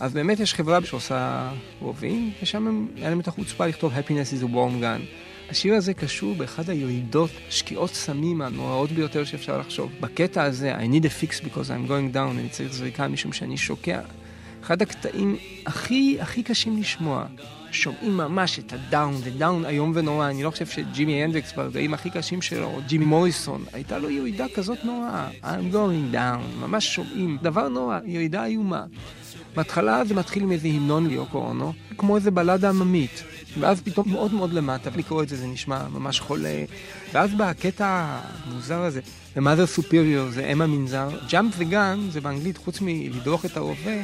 אז 0.00 0.12
באמת 0.12 0.40
יש 0.40 0.54
חברה 0.54 0.84
שעושה 0.84 1.50
רובים, 1.80 2.30
ושם 2.42 2.86
היה 2.96 3.10
להם 3.10 3.20
את 3.20 3.28
החוצפה 3.28 3.66
לכתוב 3.66 3.92
happiness 3.92 4.40
is 4.40 4.44
a 4.44 4.54
warm 4.54 4.82
gun. 4.82 5.02
השיר 5.50 5.74
הזה 5.74 5.94
קשור 5.94 6.34
באחד 6.34 6.70
הירידות, 6.70 7.30
שקיעות 7.50 7.90
סמים 7.90 8.42
הנוראות 8.42 8.92
ביותר 8.92 9.24
שאפשר 9.24 9.58
לחשוב. 9.58 9.92
בקטע 10.00 10.42
הזה, 10.42 10.76
I 10.76 10.80
need 10.80 11.04
a 11.04 11.22
fix 11.22 11.44
because 11.44 11.68
I'm 11.68 11.88
going 11.88 12.14
down, 12.14 12.38
אני 12.38 12.48
צריך 12.48 12.72
זריקה 12.72 13.08
משום 13.08 13.32
שאני 13.32 13.56
שוקע. 13.56 14.00
אחד 14.62 14.82
הקטעים 14.82 15.36
הכי 15.66 16.16
הכי 16.20 16.42
קשים 16.42 16.80
לשמוע, 16.80 17.26
שומעים 17.70 18.16
ממש 18.16 18.58
את 18.58 18.72
ה 18.72 18.79
down, 18.79 19.16
זה 19.16 19.30
down 19.30 19.66
איום 19.66 19.92
ונורא. 19.94 20.28
אני 20.28 20.42
לא 20.42 20.50
חושב 20.50 20.66
שג'ימי 20.66 21.22
הנדריקס 21.22 21.52
ברגעים 21.52 21.94
הכי 21.94 22.10
קשים 22.10 22.42
שלו, 22.42 22.66
או 22.66 22.80
ג'ים 22.86 23.04
מוריסון, 23.04 23.64
הייתה 23.72 23.98
לו 23.98 24.10
ירידה 24.10 24.46
כזאת 24.54 24.78
נוראה. 24.84 25.28
I'm 25.42 25.74
going 25.74 26.14
down, 26.14 26.60
ממש 26.60 26.94
שומעים. 26.94 27.38
דבר 27.42 27.68
נורא, 27.68 27.98
ירידה 28.04 28.44
איומה. 28.44 28.84
בהתחלה 29.56 30.04
זה 30.04 30.14
מתחיל 30.14 30.42
עם 30.42 30.52
איזה 30.52 30.68
המנון 30.68 31.06
ליוקו 31.06 31.38
אונו, 31.38 31.72
כמו 31.98 32.16
איזה 32.16 32.30
בלדה 32.30 32.68
עממית. 32.68 33.24
ואז 33.60 33.80
פתאום 33.80 34.12
מאוד 34.12 34.34
מאוד 34.34 34.52
למטה, 34.52 34.90
לקרוא 34.96 35.22
את 35.22 35.28
זה 35.28 35.36
זה 35.36 35.46
נשמע 35.46 35.88
ממש 35.88 36.20
חולה. 36.20 36.64
ואז 37.12 37.34
בא 37.34 37.48
הקטע 37.48 38.18
המוזר 38.44 38.80
הזה, 38.80 39.00
ו-mother 39.36 39.78
superior 39.78 40.30
זה 40.30 40.46
אם 40.52 40.62
המנזר. 40.62 41.08
the 41.28 41.72
gun 41.72 42.10
זה 42.10 42.20
באנגלית, 42.20 42.56
חוץ 42.56 42.78
מלדרוך 42.80 43.44
את 43.44 43.56
ההווה, 43.56 44.02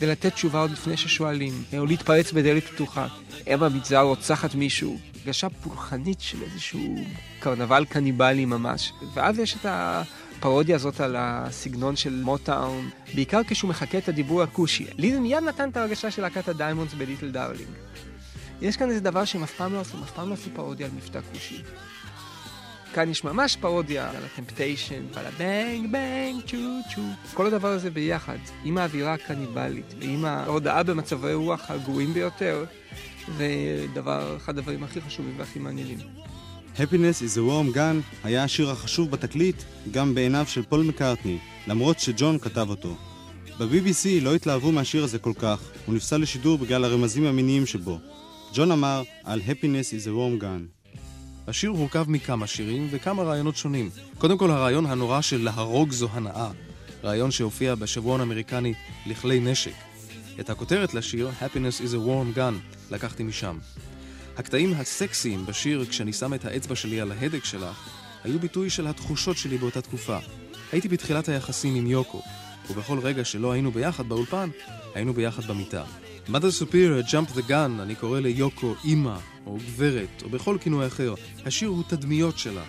זה 0.00 0.06
לתת 0.06 0.34
תשובה 0.34 0.60
עוד 0.60 0.70
לפני 0.70 0.96
ששואלים, 0.96 1.52
או 1.78 1.86
להתפרץ 1.86 2.32
בדלת 2.32 2.64
פתוחה. 2.64 3.06
אם 3.46 3.62
המנזר 3.62 4.00
רוצחת 4.00 4.54
מישהו, 4.54 4.98
הרגשה 5.20 5.48
פולחנית 5.48 6.20
של 6.20 6.38
איזשהו 6.42 6.94
קרנבל 7.40 7.84
קניבלי 7.84 8.44
ממש. 8.44 8.92
ואז 9.14 9.38
יש 9.38 9.56
את 9.56 9.66
הפרודיה 10.40 10.76
הזאת 10.76 11.00
על 11.00 11.16
הסגנון 11.18 11.96
של 11.96 12.22
מוטאון, 12.24 12.90
בעיקר 13.14 13.40
כשהוא 13.46 13.68
מחקה 13.68 13.98
את 13.98 14.08
הדיבור 14.08 14.42
הכושי. 14.42 14.86
לי 14.98 15.12
זה 15.12 15.20
מיד 15.20 15.42
נתן 15.42 15.68
את 15.68 15.76
ההרגשה 15.76 16.10
של 16.10 16.22
להקת 16.22 16.48
הדיימונדס 16.48 16.94
בליטל 16.94 17.30
דארלינג. 17.30 17.68
יש 18.62 18.76
כאן 18.76 18.88
איזה 18.88 19.00
דבר 19.00 19.24
שהם 19.24 19.42
אף 19.42 19.52
פעם 19.54 19.72
לא 19.72 19.80
עשו, 19.80 20.02
אף 20.02 20.10
פעם 20.10 20.28
לא 20.28 20.34
עשו 20.34 20.50
פרודיה 20.54 20.86
על 20.86 20.92
מבטא 20.96 21.20
כושי. 21.32 21.62
כאן 22.94 23.10
יש 23.10 23.24
ממש 23.24 23.56
פרודיה 23.56 24.10
על 24.10 24.24
הטמפטיישנס, 24.24 25.02
ועל 25.14 25.26
הבנג 25.26 25.92
בנג 25.92 26.42
צ'ו 26.46 26.94
צ'ו. 26.94 27.02
כל 27.34 27.46
הדבר 27.46 27.68
הזה 27.68 27.90
ביחד, 27.90 28.38
עם 28.64 28.78
האווירה 28.78 29.14
הקרניבלית, 29.14 29.94
ועם 30.00 30.24
ההודעה 30.24 30.82
במצבי 30.82 31.34
רוח 31.34 31.70
הגרועים 31.70 32.14
ביותר, 32.14 32.64
זה 33.38 33.48
דבר, 33.94 34.36
אחד 34.36 34.58
הדברים 34.58 34.84
הכי 34.84 35.00
חשובים 35.00 35.34
והכי 35.38 35.58
מעניינים. 35.58 35.98
Happiness 36.80 37.22
is 37.22 37.36
a 37.36 37.40
warm 37.40 37.76
gun 37.76 38.16
היה 38.24 38.44
השיר 38.44 38.70
החשוב 38.70 39.10
בתקליט 39.10 39.62
גם 39.90 40.14
בעיניו 40.14 40.44
של 40.48 40.62
פול 40.62 40.82
מקארטני, 40.82 41.38
למרות 41.66 42.00
שג'ון 42.00 42.38
כתב 42.38 42.66
אותו. 42.70 42.96
ב-BBC 43.58 44.22
לא 44.22 44.34
התלהבו 44.34 44.72
מהשיר 44.72 45.04
הזה 45.04 45.18
כל 45.18 45.32
כך, 45.38 45.60
הוא 45.86 45.94
נפסל 45.94 46.16
לשידור 46.16 46.58
בגלל 46.58 46.84
הרמזים 46.84 47.26
המיניים 47.26 47.66
שבו. 47.66 47.98
ג'ון 48.54 48.72
אמר 48.72 49.02
על 49.24 49.40
Happiness 49.40 50.04
is 50.04 50.06
a 50.06 50.08
warm 50.08 50.42
gun. 50.42 50.96
השיר 51.48 51.70
הורכב 51.70 52.04
מכמה 52.08 52.46
שירים 52.46 52.88
וכמה 52.90 53.22
רעיונות 53.22 53.56
שונים. 53.56 53.90
קודם 54.18 54.38
כל 54.38 54.50
הרעיון 54.50 54.86
הנורא 54.86 55.20
של 55.20 55.44
להרוג 55.44 55.92
זו 55.92 56.08
הנאה, 56.12 56.50
רעיון 57.04 57.30
שהופיע 57.30 57.74
בשבועון 57.74 58.20
האמריקני 58.20 58.74
לכלי 59.06 59.40
נשק. 59.40 59.74
את 60.40 60.50
הכותרת 60.50 60.94
לשיר, 60.94 61.30
Happiness 61.40 61.80
is 61.80 61.92
a 61.92 62.08
warm 62.08 62.36
gun, 62.36 62.90
לקחתי 62.90 63.22
משם. 63.22 63.58
הקטעים 64.36 64.74
הסקסיים 64.74 65.46
בשיר, 65.46 65.84
כשאני 65.88 66.12
שם 66.12 66.34
את 66.34 66.44
האצבע 66.44 66.74
שלי 66.74 67.00
על 67.00 67.12
ההדק 67.12 67.44
שלך, 67.44 67.88
היו 68.24 68.38
ביטוי 68.38 68.70
של 68.70 68.86
התחושות 68.86 69.36
שלי 69.36 69.58
באותה 69.58 69.80
תקופה. 69.80 70.18
הייתי 70.72 70.88
בתחילת 70.88 71.28
היחסים 71.28 71.74
עם 71.74 71.86
יוקו, 71.86 72.22
ובכל 72.70 72.98
רגע 72.98 73.24
שלא 73.24 73.52
היינו 73.52 73.70
ביחד 73.70 74.08
באולפן, 74.08 74.48
היינו 74.94 75.12
ביחד 75.12 75.44
במיטה. 75.44 75.84
Mother 76.28 76.52
Superior 76.60 77.10
Jump 77.10 77.36
the 77.36 77.50
Gun, 77.50 77.82
אני 77.82 77.94
קורא 77.94 78.20
ליוקו 78.20 78.74
אימא, 78.84 79.16
או 79.46 79.58
גברת, 79.66 80.22
או 80.22 80.28
בכל 80.28 80.56
כינוי 80.60 80.86
אחר. 80.86 81.14
השיר 81.46 81.68
הוא 81.68 81.82
תדמיות 81.88 82.38
שלה. 82.38 82.62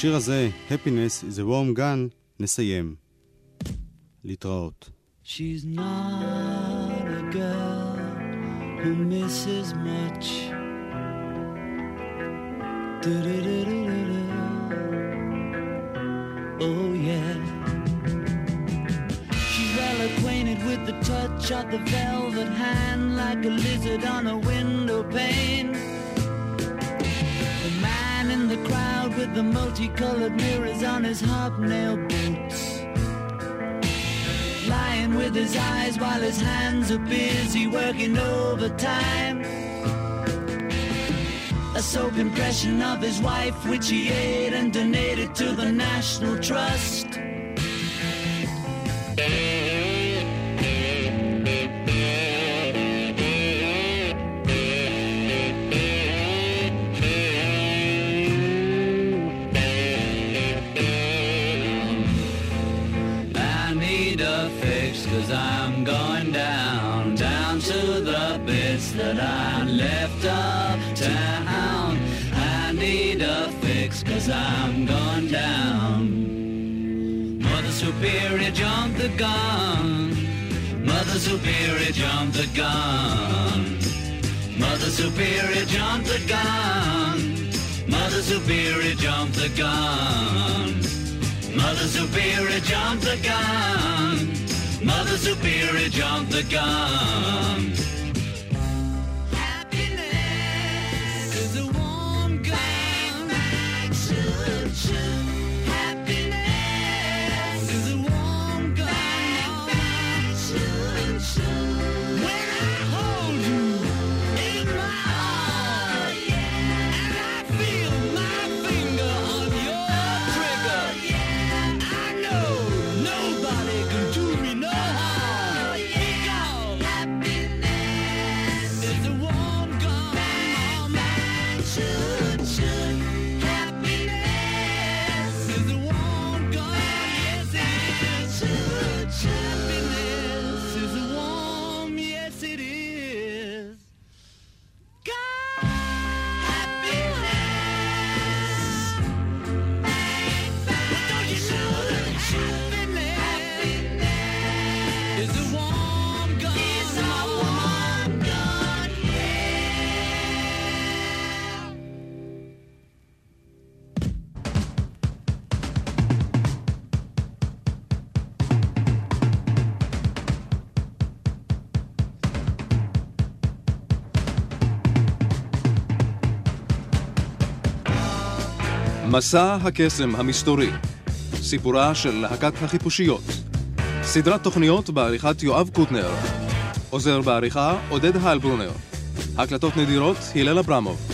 ובשיר 0.00 0.14
הזה, 0.16 0.48
Happiness 0.68 1.24
is 1.30 1.38
a 1.38 1.44
warm 1.44 1.74
gun, 1.78 2.08
נסיים. 2.40 2.94
להתראות. 4.24 4.90
She's 5.24 5.64
not 5.64 7.04
a 7.20 7.22
girl 7.32 7.96
who 8.82 8.92
misses 9.12 9.68
much. 9.90 10.26
Du-du-du-du-du-du. 13.02 14.22
Oh, 16.68 16.88
yeah. 17.08 17.34
She's 19.50 19.72
well 19.80 19.98
acquainted 20.08 20.60
with 20.68 20.82
the 20.90 20.96
touch 21.12 21.46
of 21.58 21.64
the 21.74 21.80
velvet 21.94 22.50
hand 22.64 23.02
like 23.22 23.42
a 23.50 23.52
lizard 23.66 24.04
on 24.16 24.24
a 24.34 24.38
window 24.50 25.00
pane. 25.18 25.70
Man 28.21 28.29
in 28.29 28.47
the 28.47 28.69
crowd 28.69 29.17
with 29.17 29.33
the 29.33 29.41
multicolored 29.41 30.35
mirrors 30.35 30.83
on 30.83 31.03
his 31.03 31.21
hobnail 31.21 31.97
boots 31.97 32.83
lying 34.67 35.15
with 35.15 35.33
his 35.33 35.57
eyes 35.57 35.97
while 35.97 36.21
his 36.21 36.39
hands 36.39 36.91
are 36.91 36.99
busy 36.99 37.65
working 37.65 38.15
overtime. 38.15 39.41
A 41.75 41.81
soap 41.81 42.17
impression 42.17 42.79
of 42.83 43.01
his 43.01 43.19
wife, 43.21 43.57
which 43.67 43.89
he 43.89 44.09
ate 44.09 44.53
and 44.53 44.71
donated 44.71 45.33
to 45.35 45.53
the 45.53 45.71
National 45.71 46.37
Trust. 46.37 47.20
Cause 74.21 74.29
I'm 74.29 74.85
going 74.85 75.27
down. 75.29 76.03
Mother 77.41 77.71
Superior 77.71 78.51
jumped 78.51 78.99
the 78.99 79.09
gun. 79.09 80.85
Mother 80.85 81.17
Superior 81.17 81.91
jumped 81.91 82.37
the 82.37 82.47
gun. 82.55 83.79
Mother 84.59 84.91
Superior 84.91 85.65
jumped 85.65 86.07
the 86.07 86.19
gun. 86.27 87.49
Mother 87.89 88.21
Superior 88.21 88.95
jumped 88.95 89.35
the 89.35 89.49
gun. 89.57 90.81
Mother 91.55 91.87
Superior 91.87 92.59
jumped 92.59 93.03
the 93.03 93.17
gun. 93.23 94.85
Mother 94.85 95.17
Superior 95.17 95.89
jumped 95.89 96.31
the 96.31 96.43
gun. 96.43 97.90
מסע 179.11 179.57
הקסם 179.63 180.15
המסתורי, 180.15 180.69
סיפורה 181.33 181.95
של 181.95 182.11
להקת 182.11 182.53
החיפושיות, 182.63 183.21
סדרת 184.03 184.43
תוכניות 184.43 184.89
בעריכת 184.89 185.43
יואב 185.43 185.69
קוטנר, 185.73 186.09
עוזר 186.89 187.21
בעריכה 187.21 187.77
עודד 187.89 188.17
הלברונר, 188.17 188.71
הקלטות 189.37 189.77
נדירות 189.77 190.17
הלל 190.35 190.59
אברמוב, 190.59 191.11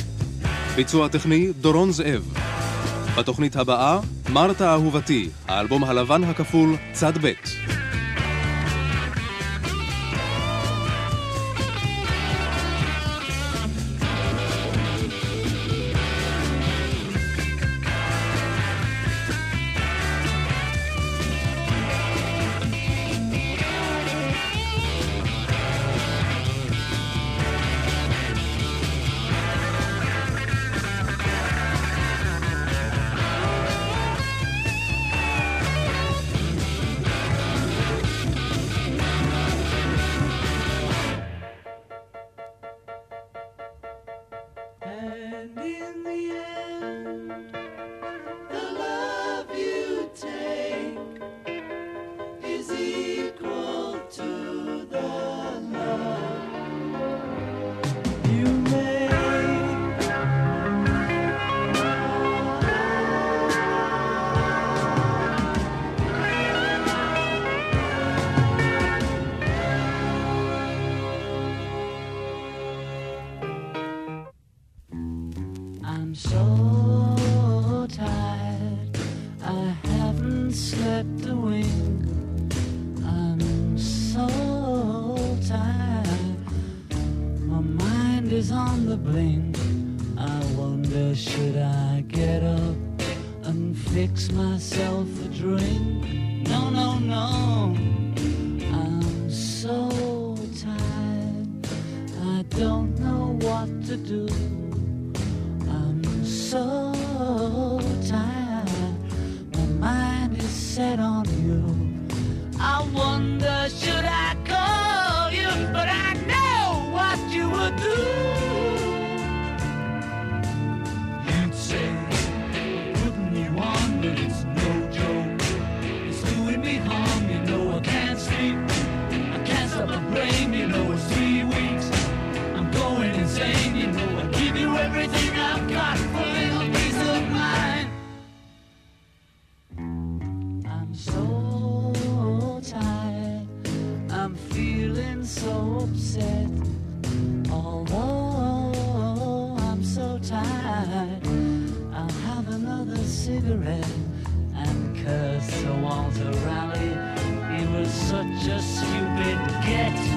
ביצוע 0.76 1.08
טכני 1.08 1.52
דורון 1.62 1.92
זאב. 1.92 2.34
בתוכנית 3.18 3.56
הבאה, 3.56 4.00
מרתה 4.30 4.72
אהובתי, 4.72 5.30
האלבום 5.48 5.84
הלבן 5.84 6.24
הכפול, 6.24 6.76
צד 6.92 7.14
ב'. 7.22 7.32
cigarette 153.28 153.86
and 154.56 154.96
curse 155.04 155.62
the 155.62 155.74
walls 155.84 156.18
a 156.22 156.32
rally. 156.46 156.94
He 157.54 157.68
was 157.76 157.92
such 157.92 158.48
a 158.48 158.62
stupid 158.62 159.38
get. 159.66 160.17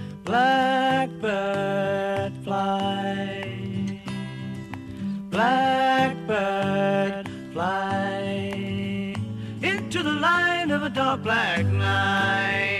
Blackbird 0.23 1.23
fly, 2.43 4.01
blackbird 5.31 7.27
fly 7.51 9.15
into 9.63 10.03
the 10.03 10.11
line 10.11 10.69
of 10.69 10.83
a 10.83 10.89
dark 10.89 11.23
black 11.23 11.65
night. 11.65 12.70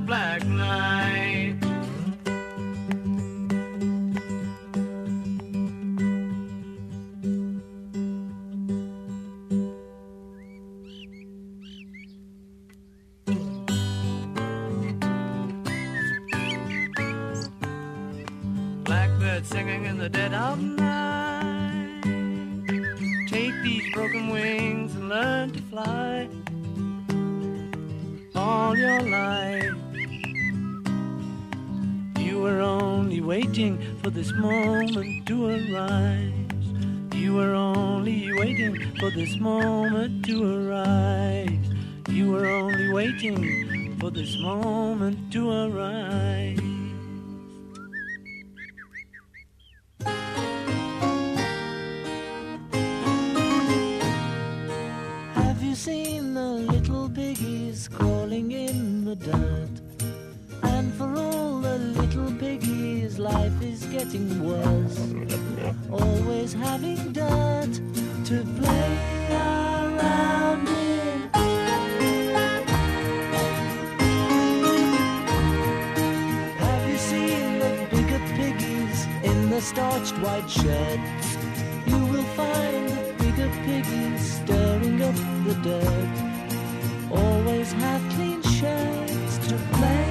black 0.00 0.44
night. 0.46 1.56
Blackbird 18.84 19.46
singing 19.46 19.84
in 19.84 19.98
the 19.98 20.08
dead 20.08 20.34
of 20.34 20.60
night. 20.60 22.02
Take 23.28 23.54
these 23.62 23.92
broken 23.92 24.28
wings 24.28 24.94
and 24.94 25.08
learn 25.08 25.50
to 25.52 25.62
fly 25.62 26.28
all 28.34 28.76
your 28.76 29.00
life. 29.02 29.39
Waiting 33.30 33.78
for 34.02 34.10
this 34.10 34.32
moment 34.32 35.24
to 35.24 35.46
arise. 35.46 36.32
You 37.14 37.36
were 37.36 37.54
only 37.54 38.32
waiting 38.32 38.74
for 38.98 39.08
this 39.10 39.38
moment 39.38 40.24
to 40.24 40.36
arise. 40.58 41.66
You 42.08 42.32
were 42.32 42.46
only 42.46 42.92
waiting 42.92 43.96
for 44.00 44.10
this 44.10 44.36
moment 44.38 45.32
to 45.34 45.42
arise. 45.48 46.58
Have 55.36 55.62
you 55.62 55.76
seen 55.76 56.34
the 56.34 56.50
little 56.72 57.08
piggies 57.08 57.86
crawling 57.86 58.19
getting 64.04 64.42
worse. 64.42 64.98
Always 65.90 66.54
having 66.54 67.12
dirt 67.12 67.72
to 68.28 68.36
play 68.58 68.92
around 69.30 70.68
in. 70.68 71.28
Have 76.62 76.90
you 76.90 76.96
seen 76.96 77.58
the 77.58 77.72
bigger 77.90 78.22
piggies 78.38 78.98
in 79.22 79.50
the 79.50 79.60
starched 79.60 80.16
white 80.24 80.48
shirts? 80.48 81.28
You 81.86 81.98
will 82.10 82.28
find 82.40 82.88
the 82.88 83.14
bigger 83.18 83.50
piggies 83.66 84.22
stirring 84.36 85.02
up 85.02 85.16
the 85.46 85.54
dirt. 85.68 86.12
Always 87.12 87.72
have 87.72 88.02
clean 88.14 88.42
shirts 88.42 89.48
to 89.48 89.56
play 89.74 90.09